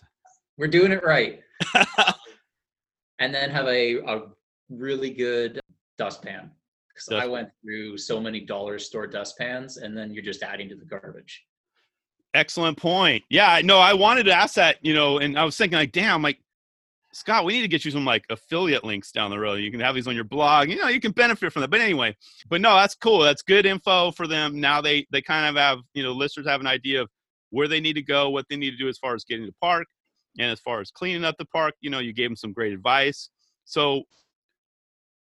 We're 0.57 0.67
doing 0.67 0.91
it 0.91 1.03
right. 1.03 1.41
and 3.19 3.33
then 3.33 3.49
have 3.49 3.67
a, 3.67 3.97
a 3.97 4.21
really 4.69 5.09
good 5.09 5.59
dustpan. 5.97 6.49
Because 6.93 7.21
I 7.21 7.27
went 7.27 7.49
through 7.61 7.97
so 7.97 8.21
many 8.21 8.39
dollar 8.39 8.79
store 8.79 9.05
dustpans, 9.05 9.77
and 9.77 9.97
then 9.97 10.13
you're 10.13 10.23
just 10.23 10.43
adding 10.43 10.69
to 10.69 10.75
the 10.75 10.85
garbage. 10.85 11.43
Excellent 12.35 12.77
point. 12.77 13.23
Yeah, 13.29 13.61
no, 13.63 13.79
I 13.79 13.93
wanted 13.93 14.23
to 14.23 14.33
ask 14.33 14.55
that, 14.55 14.77
you 14.81 14.93
know, 14.93 15.19
and 15.19 15.39
I 15.39 15.45
was 15.45 15.55
thinking 15.55 15.77
like, 15.77 15.93
damn, 15.93 16.21
like 16.21 16.37
Scott, 17.13 17.45
we 17.45 17.53
need 17.53 17.61
to 17.61 17.69
get 17.69 17.85
you 17.85 17.91
some 17.91 18.03
like 18.03 18.25
affiliate 18.29 18.83
links 18.83 19.13
down 19.13 19.31
the 19.31 19.39
road. 19.39 19.61
You 19.61 19.71
can 19.71 19.79
have 19.79 19.95
these 19.95 20.05
on 20.05 20.15
your 20.15 20.25
blog. 20.25 20.69
You 20.69 20.75
know, 20.75 20.89
you 20.89 20.99
can 20.99 21.13
benefit 21.13 21.53
from 21.53 21.61
that. 21.61 21.69
But 21.69 21.79
anyway, 21.79 22.13
but 22.49 22.59
no, 22.59 22.75
that's 22.75 22.93
cool. 22.93 23.19
That's 23.19 23.41
good 23.41 23.65
info 23.65 24.11
for 24.11 24.27
them. 24.27 24.59
Now 24.59 24.81
they 24.81 25.07
they 25.13 25.21
kind 25.21 25.45
of 25.47 25.55
have 25.55 25.79
you 25.93 26.03
know 26.03 26.11
listeners 26.11 26.45
have 26.45 26.59
an 26.59 26.67
idea 26.67 27.03
of 27.03 27.09
where 27.51 27.69
they 27.69 27.79
need 27.79 27.93
to 27.93 28.01
go, 28.01 28.29
what 28.29 28.45
they 28.49 28.57
need 28.57 28.71
to 28.71 28.77
do 28.77 28.89
as 28.89 28.97
far 28.97 29.15
as 29.15 29.23
getting 29.23 29.45
to 29.45 29.51
the 29.51 29.55
park, 29.61 29.87
and 30.37 30.51
as 30.51 30.59
far 30.59 30.81
as 30.81 30.91
cleaning 30.91 31.23
up 31.23 31.37
the 31.37 31.45
park. 31.45 31.73
You 31.79 31.89
know, 31.89 31.99
you 31.99 32.11
gave 32.11 32.27
them 32.27 32.35
some 32.35 32.51
great 32.51 32.73
advice. 32.73 33.29
So 33.63 34.03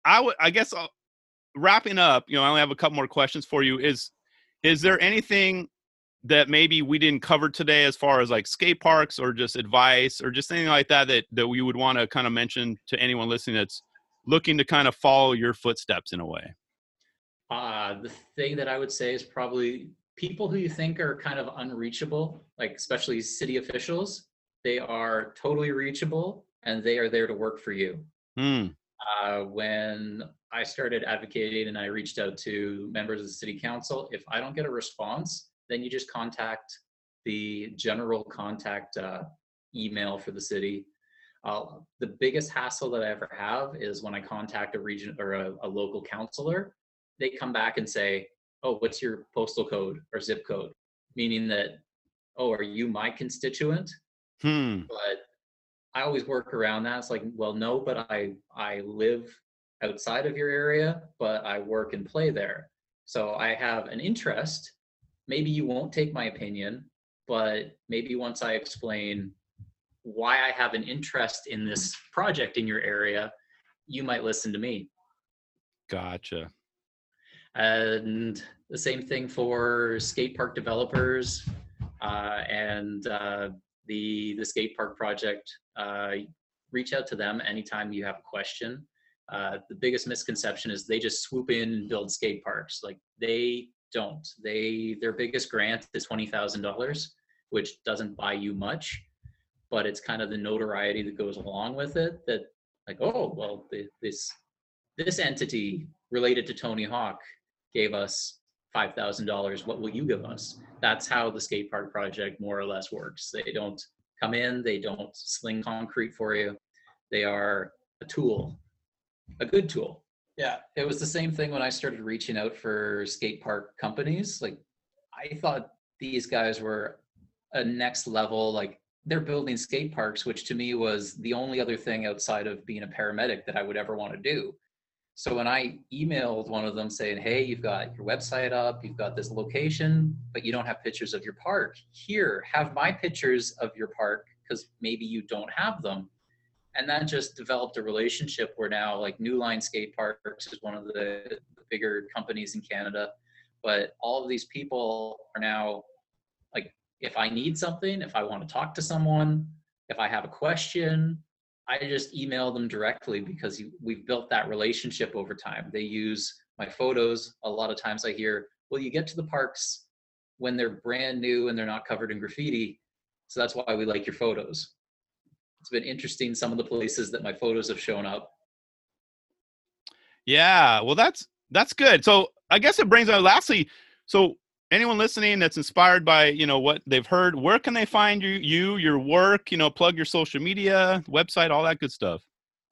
I 0.05 0.21
would, 0.21 0.37
I 0.39 0.51
guess, 0.51 0.73
I'll, 0.73 0.85
uh, 0.85 0.89
wrapping 1.57 1.99
up. 1.99 2.27
You 2.29 2.37
know, 2.37 2.45
I 2.45 2.49
only 2.49 2.61
have 2.61 2.71
a 2.71 2.77
couple 2.77 2.95
more 2.95 3.09
questions 3.09 3.45
for 3.45 3.65
you. 3.65 3.81
Is 3.81 4.13
is 4.63 4.81
there 4.83 5.03
anything 5.03 5.67
that 6.25 6.49
maybe 6.49 6.83
we 6.83 6.99
didn't 6.99 7.23
cover 7.23 7.49
today 7.49 7.85
as 7.85 7.97
far 7.97 8.21
as 8.21 8.31
like 8.31 8.47
skate 8.47 8.81
parks 8.81 9.19
or 9.19 9.33
just 9.33 9.57
advice 9.57 10.21
or 10.21 10.31
just 10.31 10.53
anything 10.53 10.69
like 10.69 10.89
that 10.89 11.09
that, 11.09 11.25
that 11.33 11.47
we 11.47 11.61
would 11.61 11.77
want 11.77 11.99
to 11.99 12.07
kind 12.07 12.27
of 12.27 12.33
mention 12.33 12.79
to 12.87 12.99
anyone 13.01 13.29
listening 13.29 13.57
that's 13.57 13.83
looking 14.27 14.57
to 14.59 14.65
kind 14.65 14.87
of 14.87 14.95
follow 14.95 15.33
your 15.33 15.53
footsteps 15.53 16.13
in 16.13 16.21
a 16.21 16.27
way? 16.27 16.55
Uh, 17.51 18.01
the 18.01 18.11
thing 18.37 18.57
that 18.57 18.69
I 18.69 18.79
would 18.79 18.93
say 18.93 19.15
is 19.15 19.23
probably 19.23 19.91
people 20.17 20.49
who 20.49 20.57
you 20.57 20.69
think 20.69 21.01
are 21.01 21.17
kind 21.17 21.39
of 21.39 21.51
unreachable, 21.57 22.45
like 22.59 22.73
especially 22.73 23.21
city 23.21 23.57
officials, 23.57 24.29
they 24.65 24.79
are 24.79 25.35
totally 25.37 25.73
reachable 25.73 26.47
and 26.63 26.85
they 26.85 26.99
are 26.99 27.11
there 27.11 27.27
to 27.27 27.35
work 27.35 27.61
for 27.61 27.73
you. 27.73 27.99
Hmm. 28.37 28.69
Uh, 29.21 29.41
when 29.41 30.23
I 30.53 30.63
started 30.63 31.03
advocating 31.03 31.67
and 31.67 31.77
I 31.77 31.87
reached 31.87 32.19
out 32.19 32.37
to 32.39 32.89
members 32.93 33.21
of 33.21 33.27
the 33.27 33.33
city 33.33 33.59
council, 33.59 34.09
if 34.13 34.23
I 34.29 34.39
don't 34.39 34.55
get 34.55 34.65
a 34.65 34.71
response, 34.71 35.49
then 35.69 35.83
you 35.83 35.91
just 35.91 36.11
contact 36.11 36.79
the 37.25 37.73
general 37.77 38.25
contact 38.25 38.97
uh, 38.97 39.23
email 39.75 40.19
for 40.19 40.33
the 40.33 40.41
city. 40.41 40.87
Uh, 41.45 41.65
the 42.01 42.15
biggest 42.21 42.53
hassle 42.53 42.91
that 42.91 43.03
I 43.03 43.11
ever 43.11 43.29
have 43.33 43.75
is 43.77 44.03
when 44.03 44.15
I 44.15 44.21
contact 44.21 44.77
a 44.77 44.81
region 44.81 45.17
or 45.19 45.33
a, 45.33 45.53
a 45.63 45.69
local 45.69 46.03
councilor, 46.03 46.75
they 47.19 47.31
come 47.31 47.53
back 47.53 47.79
and 47.79 47.89
say, 47.89 48.29
"Oh, 48.63 48.77
what's 48.77 49.03
your 49.03 49.27
postal 49.35 49.65
code 49.65 50.01
or 50.13 50.21
zip 50.21 50.47
code?" 50.47 50.73
Meaning 51.17 51.49
that, 51.49 51.79
"Oh, 52.37 52.53
are 52.53 52.63
you 52.63 52.87
my 52.87 53.11
constituent?" 53.11 53.91
Hmm. 54.41 54.83
But 54.89 55.27
I 55.95 56.03
always 56.03 56.27
work 56.27 56.55
around 56.55 56.85
that. 56.85 56.99
It's 56.99 57.11
like, 57.11 57.23
well, 57.37 57.55
no, 57.55 57.79
but 57.79 58.07
I 58.11 58.35
I 58.55 58.81
live 58.81 59.37
outside 59.83 60.27
of 60.27 60.37
your 60.37 60.49
area, 60.49 61.03
but 61.19 61.45
I 61.45 61.59
work 61.59 61.93
and 61.93 62.07
play 62.07 62.31
there. 62.31 62.71
So 63.05 63.35
I 63.35 63.55
have 63.55 63.89
an 63.89 64.01
interest 64.01 64.73
maybe 65.29 65.51
you 65.51 65.67
won't 65.67 65.93
take 65.93 66.13
my 66.13 66.25
opinion, 66.25 66.85
but 67.29 67.77
maybe 67.89 68.15
once 68.15 68.43
I 68.43 68.53
explain 68.53 69.33
why 70.03 70.37
I 70.47 70.51
have 70.51 70.75
an 70.75 70.83
interest 70.83 71.47
in 71.47 71.65
this 71.65 71.95
project 72.13 72.57
in 72.57 72.67
your 72.67 72.81
area, 72.81 73.33
you 73.87 74.03
might 74.03 74.25
listen 74.25 74.53
to 74.53 74.59
me. 74.59 74.89
Gotcha. 75.89 76.51
And 77.55 78.43
the 78.71 78.79
same 78.79 79.03
thing 79.03 79.29
for 79.29 80.01
skate 80.01 80.37
park 80.37 80.55
developers 80.55 81.47
uh, 82.01 82.41
and 82.49 83.07
uh, 83.07 83.51
the 83.87 84.35
the 84.39 84.45
skate 84.45 84.77
park 84.77 84.97
project. 84.97 85.51
Uh, 85.77 86.13
reach 86.73 86.95
out 86.95 87.07
to 87.07 87.17
them 87.17 87.41
anytime 87.47 87.93
you 87.93 88.05
have 88.05 88.17
a 88.17 88.23
question. 88.25 88.87
Uh, 89.31 89.59
the 89.69 89.75
biggest 89.75 90.07
misconception 90.07 90.71
is 90.71 90.87
they 90.87 90.99
just 90.99 91.23
swoop 91.23 91.51
in 91.51 91.73
and 91.73 91.89
build 91.89 92.11
skate 92.11 92.43
parks. 92.43 92.81
Like 92.83 92.99
they 93.21 93.69
don't. 93.93 94.27
They 94.43 94.97
their 95.01 95.13
biggest 95.13 95.51
grant 95.51 95.87
is 95.95 96.05
twenty 96.05 96.27
thousand 96.27 96.63
dollars, 96.63 97.15
which 97.51 97.83
doesn't 97.85 98.17
buy 98.17 98.33
you 98.35 98.55
much, 98.55 99.03
but 99.71 99.87
it's 99.87 100.01
kind 100.01 100.23
of 100.23 100.31
the 100.31 100.37
notoriety 100.37 101.03
that 101.03 101.19
goes 101.19 101.37
along 101.37 101.77
with 101.77 101.97
it. 101.97 102.21
That 102.27 102.43
like, 102.89 102.99
oh 103.01 103.35
well, 103.37 103.67
the, 103.71 103.89
this 104.01 104.31
this 104.99 105.19
entity 105.19 105.89
related 106.11 106.47
to 106.47 106.55
Tony 106.55 106.85
Hawk 106.85 107.21
gave 107.75 107.95
us 107.95 108.41
five 108.73 108.95
thousand 108.95 109.27
dollars. 109.27 109.67
What 109.67 109.81
will 109.81 109.91
you 109.91 110.05
give 110.05 110.25
us? 110.25 110.59
That's 110.81 111.07
how 111.07 111.31
the 111.31 111.41
skate 111.41 111.71
park 111.71 111.93
project 111.93 112.41
more 112.41 112.59
or 112.59 112.67
less 112.67 112.93
works. 112.93 113.31
They 113.33 113.53
don't 113.53 113.81
come 114.21 114.35
in. 114.35 114.63
They 114.63 114.79
don't 114.79 115.11
sling 115.15 115.63
concrete 115.63 116.15
for 116.15 116.35
you. 116.35 116.57
They 117.11 117.25
are 117.25 117.73
a 118.01 118.07
tool, 118.07 118.59
a 119.41 119.47
good 119.47 119.69
tool 119.69 120.03
yeah, 120.37 120.57
it 120.77 120.87
was 120.87 120.99
the 120.99 121.07
same 121.07 121.31
thing 121.33 121.51
when 121.51 121.63
I 121.63 121.69
started 121.69 122.01
reaching 122.01 122.37
out 122.37 122.57
for 122.57 123.05
skate 123.07 123.43
park 123.43 123.77
companies. 123.79 124.41
Like, 124.41 124.59
I 125.15 125.35
thought 125.37 125.73
these 126.01 126.27
guys 126.27 126.61
were 126.61 127.01
a 127.53 127.65
next 127.65 128.07
level, 128.07 128.53
like, 128.53 128.81
they're 129.05 129.21
building 129.21 129.57
skate 129.57 129.93
parks, 129.93 130.25
which 130.25 130.45
to 130.47 130.55
me 130.55 130.75
was 130.75 131.15
the 131.17 131.35
only 131.35 131.61
other 131.61 131.77
thing 131.77 132.07
outside 132.07 132.47
of 132.47 132.65
being 132.65 132.85
a 132.85 132.87
paramedic 132.87 133.45
that 133.47 133.57
I 133.57 133.63
would 133.63 133.77
ever 133.77 133.97
want 133.97 134.13
to 134.13 134.19
do. 134.19 134.55
So 135.15 135.35
when 135.35 135.47
I 135.47 135.79
emailed 135.93 136.49
one 136.49 136.65
of 136.65 136.75
them 136.75 136.89
saying, 136.89 137.21
Hey, 137.21 137.43
you've 137.43 137.61
got 137.61 137.95
your 137.97 138.07
website 138.07 138.53
up, 138.53 138.85
you've 138.85 138.97
got 138.97 139.17
this 139.17 139.31
location, 139.31 140.17
but 140.33 140.45
you 140.45 140.53
don't 140.53 140.67
have 140.67 140.83
pictures 140.83 141.15
of 141.15 141.25
your 141.25 141.35
park. 141.35 141.77
Here, 141.91 142.45
have 142.51 142.73
my 142.75 142.91
pictures 142.91 143.53
of 143.61 143.77
your 143.77 143.89
park 143.89 144.27
because 144.43 144.71
maybe 144.81 145.05
you 145.05 145.23
don't 145.23 145.51
have 145.53 145.83
them 145.83 146.09
and 146.75 146.89
that 146.89 147.07
just 147.07 147.37
developed 147.37 147.77
a 147.77 147.83
relationship 147.83 148.55
where 148.57 148.69
now 148.69 148.99
like 148.99 149.21
New 149.21 149.37
Line 149.37 149.61
Skate 149.61 149.95
Parks 149.95 150.47
is 150.47 150.59
one 150.63 150.75
of 150.75 150.85
the, 150.85 151.23
the 151.57 151.63
bigger 151.71 152.07
companies 152.15 152.55
in 152.55 152.63
Canada, 152.63 153.11
but 153.63 153.95
all 154.01 154.23
of 154.23 154.29
these 154.29 154.47
people 154.47 155.19
are 155.35 155.41
now 155.41 155.83
like 156.55 156.73
if 157.01 157.17
I 157.17 157.29
need 157.29 157.59
something, 157.59 158.01
if 158.01 158.17
I 158.17 158.23
want 158.23 158.47
to 158.47 158.53
talk 158.53 158.75
to 158.75 158.83
someone, 158.83 159.47
if 159.89 159.99
I 159.99 160.09
have 160.09 160.25
a 160.25 160.29
question, 160.29 161.19
I 161.69 161.79
just 161.79 162.15
email 162.15 162.51
them 162.53 162.69
directly 162.69 163.21
because 163.21 163.63
we've 163.81 164.07
built 164.07 164.31
that 164.31 164.49
relationship 164.49 165.13
over 165.15 165.35
time. 165.35 165.71
They 165.73 165.81
use 165.81 166.35
my 166.59 166.69
photos. 166.69 167.35
A 167.45 167.51
lot 167.51 167.71
of 167.71 167.77
times 167.77 168.05
I 168.05 168.13
hear, 168.13 168.49
well, 168.71 168.81
you 168.81 168.91
get 168.91 169.07
to 169.09 169.17
the 169.17 169.25
parks 169.25 169.85
when 170.39 170.57
they're 170.57 170.81
brand 170.83 171.21
new 171.21 171.49
and 171.49 171.59
they're 171.59 171.67
not 171.67 171.85
covered 171.87 172.11
in 172.11 172.19
graffiti. 172.19 172.81
So 173.29 173.41
that's 173.41 173.55
why 173.55 173.75
we 173.75 173.85
like 173.85 174.07
your 174.07 174.15
photos 174.15 174.75
it's 175.63 175.71
been 175.71 175.85
interesting 175.85 176.35
some 176.35 176.51
of 176.51 176.59
the 176.59 176.65
places 176.65 177.13
that 177.13 177.23
my 177.23 177.33
photos 177.33 177.69
have 177.69 177.79
shown 177.79 178.05
up. 178.05 178.33
Yeah, 180.27 180.81
well, 180.81 180.97
that's 180.97 181.29
that's 181.53 181.73
good. 181.73 182.05
So 182.05 182.33
I 182.51 182.59
guess 182.59 182.81
it 182.81 182.89
brings 182.89 183.09
out 183.09 183.23
lastly. 183.23 183.69
So 184.07 184.39
anyone 184.73 184.99
listening 184.99 185.39
that's 185.39 185.57
inspired 185.57 186.05
by 186.05 186.27
you 186.27 186.47
know 186.47 186.59
what 186.59 186.83
they've 186.89 187.07
heard, 187.07 187.37
where 187.37 187.61
can 187.61 187.75
they 187.75 187.85
find 187.85 188.21
you, 188.21 188.31
you, 188.31 188.77
your 188.79 188.99
work? 188.99 189.53
You 189.53 189.59
know, 189.59 189.71
plug 189.71 189.95
your 189.95 190.05
social 190.05 190.43
media, 190.43 191.05
website, 191.09 191.53
all 191.53 191.63
that 191.63 191.79
good 191.79 191.93
stuff. 191.93 192.23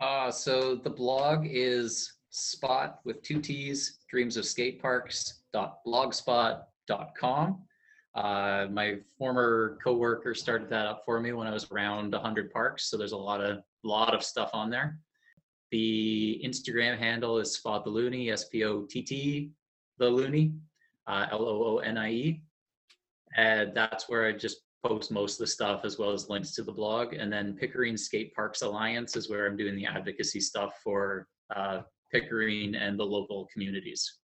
Uh, 0.01 0.33
so 0.33 0.75
the 0.75 0.91
blog 0.91 1.47
is 1.49 2.15
spot 2.31 2.99
with 3.05 3.23
two 3.23 3.41
T's, 3.41 4.01
dreams 4.11 4.37
Uh, 8.15 8.67
my 8.71 8.97
former 9.17 9.79
coworker 9.83 10.35
started 10.35 10.69
that 10.69 10.87
up 10.87 11.03
for 11.05 11.21
me 11.21 11.33
when 11.33 11.47
I 11.47 11.53
was 11.53 11.71
around 11.71 12.13
100 12.13 12.53
parks, 12.53 12.91
so 12.91 12.97
there's 12.97 13.13
a 13.13 13.17
lot 13.17 13.41
of 13.41 13.59
lot 13.85 14.15
of 14.15 14.23
stuff 14.23 14.51
on 14.53 14.69
there. 14.69 14.99
The 15.71 16.41
Instagram 16.45 16.99
handle 16.99 17.39
is 17.39 17.55
Spot 17.55 17.85
the 17.85 17.91
Looney, 17.91 18.31
S 18.31 18.47
P 18.47 18.65
O 18.65 18.83
T 18.83 19.03
T 19.03 19.51
the 19.99 20.09
Looney, 20.09 20.55
uh, 21.07 21.27
L 21.31 21.47
O 21.47 21.65
O 21.65 21.79
N 21.79 21.97
I 21.97 22.11
E, 22.11 22.43
and 23.37 23.73
that's 23.75 24.09
where 24.09 24.27
I 24.27 24.33
just 24.33 24.63
post 24.85 25.11
most 25.11 25.35
of 25.35 25.39
the 25.41 25.47
stuff 25.47 25.85
as 25.85 25.99
well 25.99 26.11
as 26.11 26.29
links 26.29 26.53
to 26.55 26.63
the 26.63 26.73
blog. 26.73 27.13
And 27.13 27.33
then 27.33 27.55
Pickering 27.55 27.97
Skate 27.97 28.35
Parks 28.35 28.63
Alliance 28.63 29.15
is 29.15 29.29
where 29.29 29.47
I'm 29.47 29.57
doing 29.57 29.77
the 29.77 29.87
advocacy 29.87 30.41
stuff 30.41 30.81
for 30.83 31.29
uh, 31.55 31.83
Pickering 32.11 32.75
and 32.75 32.99
the 32.99 33.05
local 33.05 33.49
communities. 33.53 34.20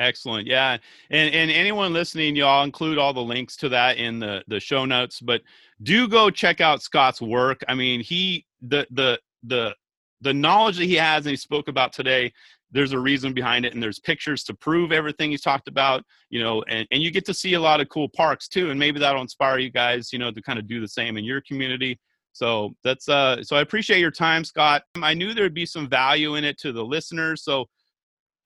Excellent. 0.00 0.46
Yeah. 0.46 0.78
And 1.10 1.34
and 1.34 1.50
anyone 1.50 1.92
listening, 1.92 2.34
y'all 2.34 2.64
include 2.64 2.96
all 2.96 3.12
the 3.12 3.20
links 3.20 3.54
to 3.58 3.68
that 3.68 3.98
in 3.98 4.18
the 4.18 4.42
the 4.48 4.58
show 4.58 4.86
notes, 4.86 5.20
but 5.20 5.42
do 5.82 6.08
go 6.08 6.30
check 6.30 6.60
out 6.62 6.82
Scott's 6.82 7.20
work. 7.20 7.62
I 7.68 7.74
mean, 7.74 8.00
he 8.00 8.46
the 8.62 8.86
the 8.90 9.20
the 9.44 9.74
the 10.22 10.32
knowledge 10.32 10.78
that 10.78 10.86
he 10.86 10.94
has 10.94 11.26
and 11.26 11.30
he 11.30 11.36
spoke 11.36 11.68
about 11.68 11.92
today, 11.92 12.32
there's 12.72 12.92
a 12.92 12.98
reason 12.98 13.34
behind 13.34 13.66
it 13.66 13.74
and 13.74 13.82
there's 13.82 13.98
pictures 13.98 14.42
to 14.44 14.54
prove 14.54 14.90
everything 14.90 15.30
he's 15.30 15.42
talked 15.42 15.68
about, 15.68 16.02
you 16.30 16.42
know, 16.42 16.62
and 16.68 16.88
and 16.90 17.02
you 17.02 17.10
get 17.10 17.26
to 17.26 17.34
see 17.34 17.54
a 17.54 17.60
lot 17.60 17.80
of 17.80 17.90
cool 17.90 18.08
parks 18.08 18.48
too 18.48 18.70
and 18.70 18.80
maybe 18.80 18.98
that'll 18.98 19.20
inspire 19.20 19.58
you 19.58 19.70
guys, 19.70 20.14
you 20.14 20.18
know, 20.18 20.30
to 20.30 20.40
kind 20.40 20.58
of 20.58 20.66
do 20.66 20.80
the 20.80 20.88
same 20.88 21.18
in 21.18 21.24
your 21.24 21.42
community. 21.42 22.00
So 22.32 22.74
that's 22.84 23.06
uh 23.10 23.42
so 23.42 23.54
I 23.54 23.60
appreciate 23.60 24.00
your 24.00 24.10
time, 24.10 24.44
Scott. 24.44 24.82
I 25.02 25.12
knew 25.12 25.34
there'd 25.34 25.52
be 25.52 25.66
some 25.66 25.90
value 25.90 26.36
in 26.36 26.44
it 26.44 26.58
to 26.60 26.72
the 26.72 26.84
listeners, 26.84 27.44
so 27.44 27.66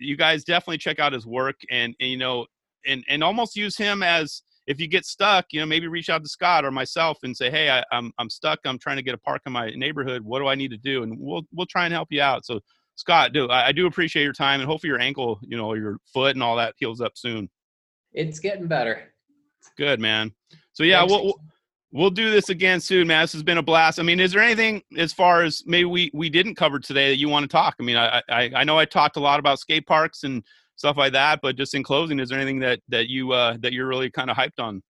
you 0.04 0.16
guys 0.16 0.44
definitely 0.44 0.78
check 0.78 0.98
out 0.98 1.12
his 1.12 1.26
work 1.26 1.56
and, 1.70 1.94
and 2.00 2.10
you 2.10 2.16
know 2.16 2.46
and 2.86 3.04
and 3.08 3.24
almost 3.24 3.56
use 3.56 3.76
him 3.76 4.02
as 4.02 4.42
if 4.66 4.80
you 4.80 4.88
get 4.88 5.04
stuck, 5.04 5.46
you 5.52 5.60
know, 5.60 5.66
maybe 5.66 5.88
reach 5.88 6.08
out 6.08 6.22
to 6.22 6.28
Scott 6.28 6.64
or 6.64 6.70
myself 6.70 7.18
and 7.22 7.36
say, 7.36 7.50
"Hey, 7.50 7.68
I, 7.68 7.78
am 7.78 7.84
I'm, 7.92 8.12
I'm 8.18 8.30
stuck. 8.30 8.60
I'm 8.64 8.78
trying 8.78 8.96
to 8.96 9.02
get 9.02 9.14
a 9.14 9.18
park 9.18 9.42
in 9.46 9.52
my 9.52 9.70
neighborhood. 9.70 10.22
What 10.22 10.38
do 10.38 10.46
I 10.46 10.54
need 10.54 10.70
to 10.70 10.76
do?" 10.76 11.02
And 11.02 11.18
we'll 11.18 11.42
we'll 11.52 11.66
try 11.66 11.84
and 11.84 11.92
help 11.92 12.08
you 12.10 12.22
out. 12.22 12.46
So, 12.46 12.60
Scott, 12.96 13.32
do 13.32 13.48
I, 13.48 13.68
I 13.68 13.72
do 13.72 13.86
appreciate 13.86 14.22
your 14.22 14.32
time 14.32 14.60
and 14.60 14.68
hopefully 14.68 14.88
your 14.88 15.00
ankle, 15.00 15.38
you 15.42 15.56
know, 15.56 15.74
your 15.74 15.98
foot 16.12 16.34
and 16.34 16.42
all 16.42 16.56
that 16.56 16.74
heals 16.78 17.00
up 17.00 17.12
soon. 17.16 17.50
It's 18.12 18.38
getting 18.38 18.66
better. 18.66 19.12
It's 19.60 19.70
good 19.76 20.00
man. 20.00 20.32
So 20.72 20.82
yeah, 20.82 21.04
we'll 21.04 21.24
we'll 21.24 21.40
do 22.10 22.30
this 22.30 22.48
again 22.48 22.80
soon, 22.80 23.06
man. 23.06 23.22
This 23.22 23.32
has 23.34 23.44
been 23.44 23.58
a 23.58 23.62
blast. 23.62 24.00
I 24.00 24.02
mean, 24.02 24.18
is 24.18 24.32
there 24.32 24.42
anything 24.42 24.82
as 24.98 25.12
far 25.12 25.42
as 25.42 25.62
maybe 25.64 25.84
we 25.84 26.10
we 26.12 26.28
didn't 26.28 26.56
cover 26.56 26.80
today 26.80 27.10
that 27.10 27.18
you 27.18 27.28
want 27.28 27.44
to 27.44 27.48
talk? 27.48 27.76
I 27.78 27.84
mean, 27.84 27.96
I 27.96 28.20
I, 28.28 28.50
I 28.56 28.64
know 28.64 28.78
I 28.78 28.84
talked 28.84 29.16
a 29.16 29.20
lot 29.20 29.38
about 29.38 29.60
skate 29.60 29.86
parks 29.86 30.24
and 30.24 30.42
stuff 30.74 30.96
like 30.96 31.12
that, 31.12 31.38
but 31.40 31.56
just 31.56 31.74
in 31.74 31.84
closing, 31.84 32.18
is 32.18 32.30
there 32.30 32.38
anything 32.38 32.58
that 32.60 32.80
that 32.88 33.08
you 33.08 33.30
uh, 33.32 33.56
that 33.60 33.72
you're 33.72 33.86
really 33.86 34.10
kind 34.10 34.28
of 34.28 34.36
hyped 34.36 34.58
on? 34.58 34.82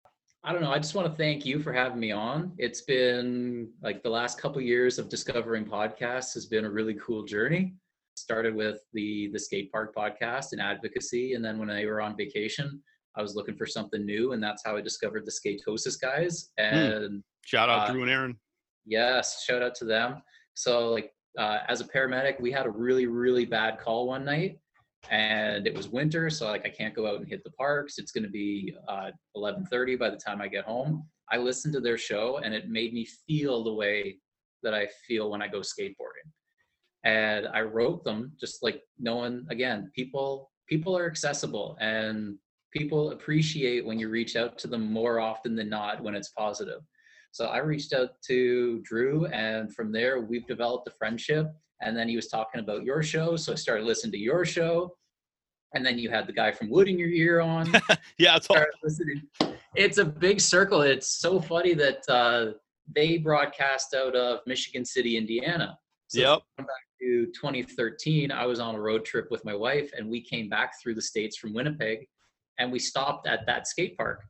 I 0.45 0.53
don't 0.53 0.63
know. 0.63 0.71
I 0.71 0.79
just 0.79 0.95
want 0.95 1.11
to 1.11 1.17
thank 1.17 1.47
you 1.47 1.59
for 1.59 1.73
having 1.73 1.99
me 1.99 2.13
on. 2.13 2.53
It's 2.59 2.83
been 2.83 3.71
like 3.83 4.03
the 4.03 4.11
last 4.11 4.41
couple 4.41 4.59
of 4.59 4.65
years 4.65 4.99
of 4.99 5.09
discovering 5.09 5.65
podcasts 5.65 6.35
has 6.35 6.47
been 6.47 6.65
a 6.65 6.71
really 6.71 6.95
cool 6.95 7.25
journey. 7.25 7.75
Started 8.17 8.55
with 8.55 8.79
the 8.93 9.29
the 9.33 9.39
skate 9.39 9.71
park 9.73 9.95
podcast 9.95 10.53
and 10.53 10.61
advocacy, 10.61 11.35
and 11.35 11.45
then 11.45 11.59
when 11.59 11.69
I 11.69 11.85
were 11.85 12.01
on 12.01 12.17
vacation, 12.17 12.81
I 13.17 13.23
was 13.23 13.35
looking 13.37 13.57
for 13.57 13.67
something 13.67 14.05
new, 14.05 14.33
and 14.33 14.43
that's 14.43 14.63
how 14.65 14.77
I 14.77 14.81
discovered 14.81 15.25
the 15.27 15.31
Skatetosis 15.33 16.01
guys. 16.01 16.51
Hmm. 16.59 16.65
And 16.77 17.23
Shout 17.45 17.69
out 17.69 17.89
Uh, 17.89 17.93
Drew 17.93 18.03
and 18.03 18.11
Aaron. 18.11 18.39
yes, 18.87 19.45
shout 19.45 19.63
out 19.63 19.75
to 19.77 19.85
them. 19.85 20.23
So 20.55 20.91
like 20.91 21.13
uh, 21.39 21.59
as 21.69 21.81
a 21.81 21.85
paramedic, 21.85 22.41
we 22.41 22.51
had 22.53 22.67
a 22.67 22.71
really 22.71 23.07
really 23.07 23.45
bad 23.45 23.79
call 23.79 24.07
one 24.07 24.25
night, 24.25 24.59
and 25.11 25.67
it 25.67 25.75
was 25.77 25.89
winter, 25.89 26.31
so 26.31 26.47
like 26.47 26.65
I 26.65 26.71
can't 26.71 26.95
go 26.95 27.07
out 27.07 27.17
and 27.21 27.29
hit 27.29 27.43
the 27.45 27.51
parks. 27.51 27.99
It's 27.99 28.13
going 28.13 28.25
to 28.25 28.31
be 28.31 28.75
uh, 28.89 29.11
11:30 29.37 29.99
by 29.99 30.11
the 30.11 30.17
time 30.17 30.41
I 30.41 30.49
get 30.49 30.65
home. 30.65 31.07
I 31.31 31.37
listened 31.39 31.75
to 31.75 31.81
their 31.81 31.99
show, 31.99 32.39
and 32.39 32.55
it 32.55 32.69
made 32.69 32.93
me 32.93 33.07
feel 33.27 33.65
the 33.65 33.73
way 33.73 34.19
that 34.63 34.75
I 34.75 34.87
feel 35.07 35.31
when 35.31 35.43
I 35.43 35.49
go 35.49 35.61
skateboarding. 35.61 36.29
And 37.05 37.47
I 37.49 37.61
wrote 37.61 38.03
them 38.05 38.33
just 38.41 38.63
like 38.63 38.81
knowing 38.99 39.45
again, 39.51 39.91
people 39.95 40.51
people 40.69 40.97
are 40.97 41.07
accessible 41.07 41.77
and 41.81 42.37
people 42.75 43.13
appreciate 43.13 43.87
when 43.87 43.99
you 43.99 44.09
reach 44.09 44.37
out 44.37 44.59
to 44.59 44.67
them 44.67 44.93
more 44.93 45.21
often 45.21 45.55
than 45.55 45.69
not 45.69 46.03
when 46.03 46.15
it's 46.15 46.31
positive. 46.31 46.81
So 47.31 47.47
I 47.47 47.59
reached 47.59 47.93
out 47.93 48.11
to 48.27 48.81
Drew, 48.83 49.27
and 49.27 49.75
from 49.75 49.93
there 49.93 50.21
we've 50.21 50.47
developed 50.47 50.89
a 50.89 50.91
friendship. 50.93 51.53
And 51.83 51.97
then 51.97 52.09
he 52.09 52.17
was 52.17 52.29
talking 52.29 52.61
about 52.61 52.85
your 52.85 53.03
show, 53.03 53.37
so 53.37 53.53
I 53.53 53.57
started 53.57 53.85
listening 53.85 54.13
to 54.13 54.19
your 54.19 54.45
show. 54.45 54.95
And 55.75 55.85
then 55.85 55.99
you 55.99 56.09
had 56.09 56.29
the 56.29 56.33
guy 56.33 56.53
from 56.53 56.71
Wood 56.71 56.89
in 56.89 56.99
your 56.99 57.09
ear 57.09 57.41
on. 57.41 57.73
Yeah, 58.19 58.37
it's 58.37 58.47
all, 58.49 58.65
listening. 58.83 59.23
It's 59.75 59.99
a 59.99 60.05
big 60.05 60.41
circle. 60.41 60.83
It's 60.83 61.19
so 61.19 61.41
funny 61.41 61.75
that 61.75 62.09
uh, 62.09 62.53
they 62.95 63.19
broadcast 63.19 63.93
out 63.95 64.15
of 64.15 64.39
Michigan 64.47 64.85
City, 64.85 65.17
Indiana. 65.17 65.77
So 66.07 66.21
yep. 66.21 66.69
to 67.01 67.27
2013, 67.35 68.31
I 68.31 68.47
was 68.47 68.61
on 68.61 68.77
a 68.77 68.81
road 68.81 69.05
trip 69.05 69.27
with 69.33 69.45
my 69.45 69.55
wife, 69.55 69.91
and 69.97 70.09
we 70.09 70.21
came 70.21 70.49
back 70.49 70.81
through 70.81 70.95
the 70.95 71.03
states 71.03 71.37
from 71.37 71.53
Winnipeg, 71.53 72.07
and 72.59 72.71
we 72.71 72.79
stopped 72.79 73.27
at 73.27 73.47
that 73.47 73.67
skate 73.67 73.97
park. 73.97 74.23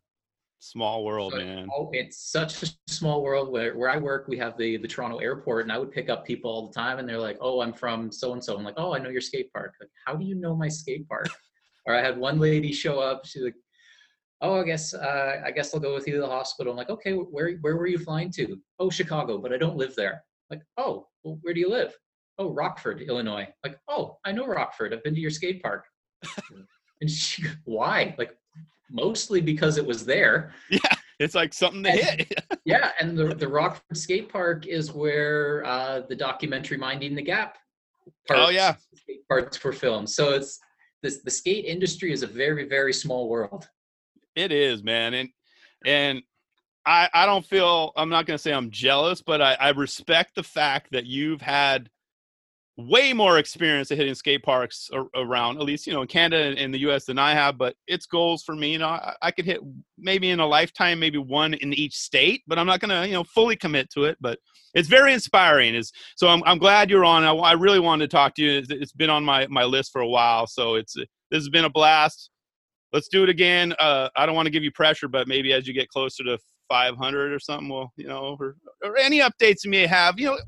Small 0.61 1.05
world, 1.05 1.33
So, 1.33 1.39
man. 1.41 1.69
Oh, 1.77 1.91
it's 1.93 2.31
such 2.33 2.63
a 2.63 2.71
small 2.89 3.23
world. 3.23 3.51
Where 3.53 3.77
where 3.77 3.91
I 3.91 3.99
work, 3.99 4.29
we 4.29 4.39
have 4.39 4.57
the 4.57 4.79
the 4.79 4.89
Toronto 4.89 5.19
airport, 5.19 5.65
and 5.65 5.73
I 5.73 5.79
would 5.79 5.93
pick 5.93 6.09
up 6.09 6.25
people 6.25 6.51
all 6.51 6.69
the 6.69 6.73
time, 6.75 6.99
and 6.99 7.07
they're 7.07 7.19
like, 7.19 7.37
"Oh, 7.41 7.61
I'm 7.61 7.75
from 7.75 8.11
so 8.11 8.33
and 8.33 8.43
so." 8.43 8.57
I'm 8.57 8.65
like, 8.65 8.79
"Oh, 8.79 8.95
I 8.95 8.99
know 8.99 9.11
your 9.11 9.21
skate 9.21 9.53
park." 9.53 9.75
Like, 9.79 9.91
how 10.07 10.15
do 10.17 10.25
you 10.25 10.35
know 10.35 10.57
my 10.57 10.69
skate 10.69 11.07
park? 11.07 11.29
or 11.87 11.95
I 11.95 12.01
had 12.01 12.17
one 12.17 12.39
lady 12.39 12.73
show 12.73 12.99
up. 12.99 13.27
She's 13.27 13.43
like, 13.43 13.57
"Oh, 14.41 14.59
I 14.61 14.65
guess 14.65 14.95
uh, 14.95 15.43
I 15.45 15.51
guess 15.51 15.75
I'll 15.75 15.81
go 15.81 15.93
with 15.95 16.07
you 16.07 16.15
to 16.15 16.21
the 16.21 16.27
hospital." 16.27 16.73
I'm 16.73 16.79
like, 16.79 16.89
"Okay, 16.89 17.13
where 17.13 17.57
where 17.61 17.77
were 17.77 17.87
you 17.87 17.99
flying 17.99 18.31
to?" 18.33 18.57
"Oh, 18.79 18.89
Chicago, 18.89 19.37
but 19.37 19.53
I 19.53 19.59
don't 19.59 19.77
live 19.77 19.95
there." 19.97 20.25
Like, 20.51 20.63
"Oh, 20.79 21.09
well, 21.25 21.39
where 21.43 21.53
do 21.53 21.61
you 21.61 21.69
live?" 21.69 21.95
"Oh, 22.39 22.49
Rockford, 22.49 23.03
Illinois." 23.03 23.49
Like, 23.63 23.79
"Oh, 23.89 24.17
I 24.25 24.33
know 24.33 24.47
Rockford. 24.47 24.95
I've 24.95 25.05
been 25.05 25.15
to 25.15 25.21
your 25.21 25.31
skate 25.31 25.63
park." 25.63 25.85
and 27.01 27.11
she, 27.11 27.45
why? 27.65 28.15
Like, 28.19 28.37
mostly 28.91 29.41
because 29.41 29.77
it 29.79 29.87
was 29.87 30.05
there. 30.05 30.53
Yeah, 30.71 30.79
it's 31.19 31.35
like 31.35 31.53
something 31.53 31.83
to 31.85 31.91
And- 31.91 32.21
hit. 32.21 32.45
Yeah, 32.67 32.93
and 32.99 33.15
the 33.19 33.35
the 33.35 33.47
Rockford 33.47 33.95
Skate 33.97 34.31
Park 34.33 34.67
is 34.67 34.91
where 34.91 35.63
uh, 35.67 36.01
the 36.09 36.17
documentary 36.17 36.79
"Minding 36.79 37.15
the 37.15 37.21
Gap" 37.23 37.59
Oh, 38.31 38.49
yeah. 38.49 38.77
skate 38.95 39.29
parts 39.29 39.63
were 39.63 39.73
filmed. 39.73 40.09
So 40.09 40.33
it's 40.33 40.59
this 41.03 41.21
the 41.23 41.31
skate 41.31 41.67
industry 41.67 42.11
is 42.11 42.23
a 42.23 42.27
very 42.27 42.67
very 42.67 42.95
small 42.95 43.29
world. 43.29 43.69
It 44.35 44.51
is, 44.51 44.83
man, 44.83 45.13
and 45.13 45.29
and 45.85 46.23
I 46.87 47.11
I 47.13 47.27
don't 47.27 47.45
feel 47.45 47.93
I'm 47.97 48.09
not 48.09 48.25
gonna 48.25 48.39
say 48.39 48.55
I'm 48.55 48.71
jealous, 48.71 49.21
but 49.21 49.43
I, 49.43 49.55
I 49.61 49.69
respect 49.73 50.35
the 50.37 50.43
fact 50.43 50.89
that 50.93 51.05
you've 51.05 51.43
had 51.43 51.91
way 52.77 53.13
more 53.13 53.39
experience 53.39 53.91
at 53.91 53.99
hitting 53.99 54.15
skate 54.15 54.43
parks 54.43 54.91
ar- 54.93 55.07
around, 55.15 55.59
at 55.59 55.63
least 55.63 55.87
you 55.87 55.93
know 55.93 56.03
in 56.03 56.09
Canada 56.09 56.59
and 56.61 56.73
the 56.73 56.81
U.S. 56.81 57.05
than 57.05 57.19
I 57.19 57.33
have. 57.33 57.57
But 57.59 57.77
it's 57.87 58.07
goals 58.07 58.43
for 58.43 58.55
me. 58.55 58.73
You 58.73 58.79
know, 58.79 58.89
I, 58.89 59.15
I 59.23 59.31
could 59.31 59.45
hit 59.45 59.61
maybe 59.99 60.31
in 60.31 60.41
a 60.41 60.47
lifetime, 60.47 60.99
maybe 60.99 61.19
one 61.19 61.55
in 61.55 61.73
each 61.75 61.95
state, 61.97 62.43
but 62.47 62.59
I'm 62.59 62.67
not 62.67 62.81
gonna 62.81 63.07
you 63.07 63.13
know 63.13 63.25
fully 63.25 63.57
commit 63.57 63.91
to 63.91 64.05
it. 64.05 64.19
But 64.21 64.39
it's 64.75 64.89
very 64.89 65.13
inspiring. 65.13 65.75
Is 65.75 65.93
so 66.17 66.29
I'm 66.29 66.43
I'm 66.45 66.59
glad 66.59 66.91
you're 66.91 67.05
on. 67.05 67.25
I, 67.25 67.33
I 67.33 67.53
really 67.53 67.81
wanted 67.81 68.11
to 68.11 68.17
talk 68.17 68.35
to 68.37 68.43
you. 68.43 68.59
It's- 68.59 68.79
it's 68.81 68.93
been 68.93 69.11
on 69.11 69.25
my 69.25 69.47
my 69.49 69.65
list 69.65 69.93
for 69.93 70.01
a 70.01 70.09
while, 70.09 70.47
so 70.47 70.75
it's 70.75 70.95
this 70.95 71.07
has 71.33 71.49
been 71.49 71.65
a 71.65 71.71
blast 71.71 72.31
let's 72.93 73.09
do 73.09 73.25
it 73.25 73.29
again. 73.29 73.75
Uh, 73.81 74.09
I 74.15 74.25
don't 74.25 74.37
want 74.37 74.47
to 74.47 74.53
give 74.53 74.63
you 74.63 74.71
pressure, 74.71 75.09
but 75.09 75.27
maybe 75.27 75.53
as 75.53 75.67
you 75.67 75.75
get 75.75 75.89
closer 75.89 76.23
to 76.23 76.39
500 76.69 77.33
or 77.33 77.41
something, 77.41 77.69
well, 77.69 77.93
you 77.97 78.07
know, 78.07 78.37
or, 78.39 78.55
or 78.85 78.97
any 78.97 79.19
updates 79.19 79.65
you 79.65 79.71
may 79.73 79.85
have, 79.85 80.19
you 80.19 80.27
know, 80.27 80.39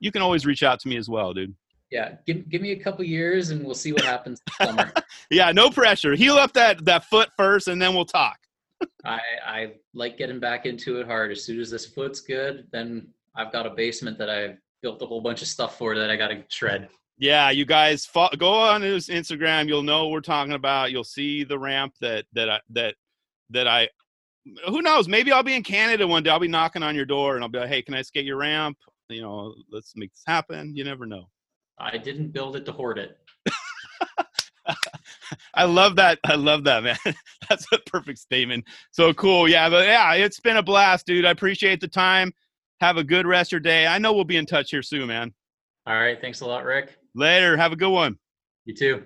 you 0.00 0.10
can 0.10 0.22
always 0.22 0.46
reach 0.46 0.62
out 0.62 0.80
to 0.80 0.88
me 0.88 0.96
as 0.96 1.10
well, 1.10 1.34
dude. 1.34 1.54
Yeah, 1.92 2.14
give 2.26 2.48
give 2.48 2.62
me 2.62 2.72
a 2.72 2.82
couple 2.82 3.04
years 3.04 3.50
and 3.50 3.62
we'll 3.62 3.74
see 3.74 3.92
what 3.92 4.02
happens 4.02 4.40
summer. 4.62 4.90
Yeah, 5.30 5.52
no 5.52 5.68
pressure. 5.68 6.14
Heal 6.14 6.36
up 6.36 6.54
that 6.54 6.86
that 6.86 7.04
foot 7.04 7.28
first, 7.36 7.68
and 7.68 7.80
then 7.80 7.94
we'll 7.94 8.06
talk. 8.06 8.38
I 9.04 9.20
I 9.46 9.72
like 9.92 10.16
getting 10.16 10.40
back 10.40 10.64
into 10.64 10.98
it 11.00 11.06
hard. 11.06 11.30
As 11.30 11.44
soon 11.44 11.60
as 11.60 11.70
this 11.70 11.84
foot's 11.84 12.20
good, 12.20 12.66
then 12.72 13.08
I've 13.36 13.52
got 13.52 13.66
a 13.66 13.70
basement 13.70 14.16
that 14.18 14.30
I've 14.30 14.56
built 14.80 15.02
a 15.02 15.06
whole 15.06 15.20
bunch 15.20 15.42
of 15.42 15.48
stuff 15.48 15.76
for 15.76 15.94
that 15.94 16.10
I 16.10 16.16
got 16.16 16.28
to 16.28 16.42
shred. 16.48 16.88
Yeah, 17.18 17.50
you 17.50 17.66
guys 17.66 18.06
fo- 18.06 18.34
go 18.38 18.54
on 18.54 18.80
his 18.80 19.08
Instagram. 19.08 19.68
You'll 19.68 19.82
know 19.82 20.04
what 20.04 20.12
we're 20.12 20.22
talking 20.22 20.54
about. 20.54 20.92
You'll 20.92 21.04
see 21.04 21.44
the 21.44 21.58
ramp 21.58 21.92
that 22.00 22.24
that 22.32 22.48
I 22.48 22.60
that 22.70 22.94
that 23.50 23.68
I. 23.68 23.90
Who 24.66 24.80
knows? 24.80 25.08
Maybe 25.08 25.30
I'll 25.30 25.42
be 25.42 25.54
in 25.54 25.62
Canada 25.62 26.06
one 26.06 26.22
day. 26.22 26.30
I'll 26.30 26.40
be 26.40 26.48
knocking 26.48 26.82
on 26.82 26.96
your 26.96 27.04
door, 27.04 27.34
and 27.34 27.44
I'll 27.44 27.50
be 27.50 27.58
like, 27.58 27.68
"Hey, 27.68 27.82
can 27.82 27.92
I 27.92 28.00
skate 28.00 28.24
your 28.24 28.38
ramp? 28.38 28.78
You 29.10 29.20
know, 29.20 29.54
let's 29.70 29.92
make 29.94 30.10
this 30.10 30.24
happen." 30.26 30.74
You 30.74 30.84
never 30.84 31.04
know. 31.04 31.28
I 31.78 31.98
didn't 31.98 32.28
build 32.28 32.56
it 32.56 32.64
to 32.66 32.72
hoard 32.72 32.98
it. 32.98 33.18
I 35.54 35.64
love 35.64 35.96
that. 35.96 36.18
I 36.24 36.34
love 36.34 36.64
that, 36.64 36.82
man. 36.84 36.96
That's 37.48 37.66
a 37.72 37.78
perfect 37.78 38.18
statement. 38.18 38.64
So 38.90 39.12
cool. 39.14 39.48
Yeah, 39.48 39.68
but 39.68 39.86
yeah, 39.86 40.14
it's 40.14 40.40
been 40.40 40.56
a 40.56 40.62
blast, 40.62 41.06
dude. 41.06 41.24
I 41.24 41.30
appreciate 41.30 41.80
the 41.80 41.88
time. 41.88 42.32
Have 42.80 42.96
a 42.96 43.04
good 43.04 43.26
rest 43.26 43.48
of 43.48 43.52
your 43.52 43.60
day. 43.60 43.86
I 43.86 43.98
know 43.98 44.12
we'll 44.12 44.24
be 44.24 44.36
in 44.36 44.46
touch 44.46 44.70
here 44.70 44.82
soon, 44.82 45.08
man. 45.08 45.32
All 45.86 45.94
right, 45.94 46.20
thanks 46.20 46.40
a 46.40 46.46
lot, 46.46 46.64
Rick. 46.64 46.96
Later. 47.14 47.56
Have 47.56 47.72
a 47.72 47.76
good 47.76 47.90
one. 47.90 48.18
You 48.64 48.74
too. 48.74 49.04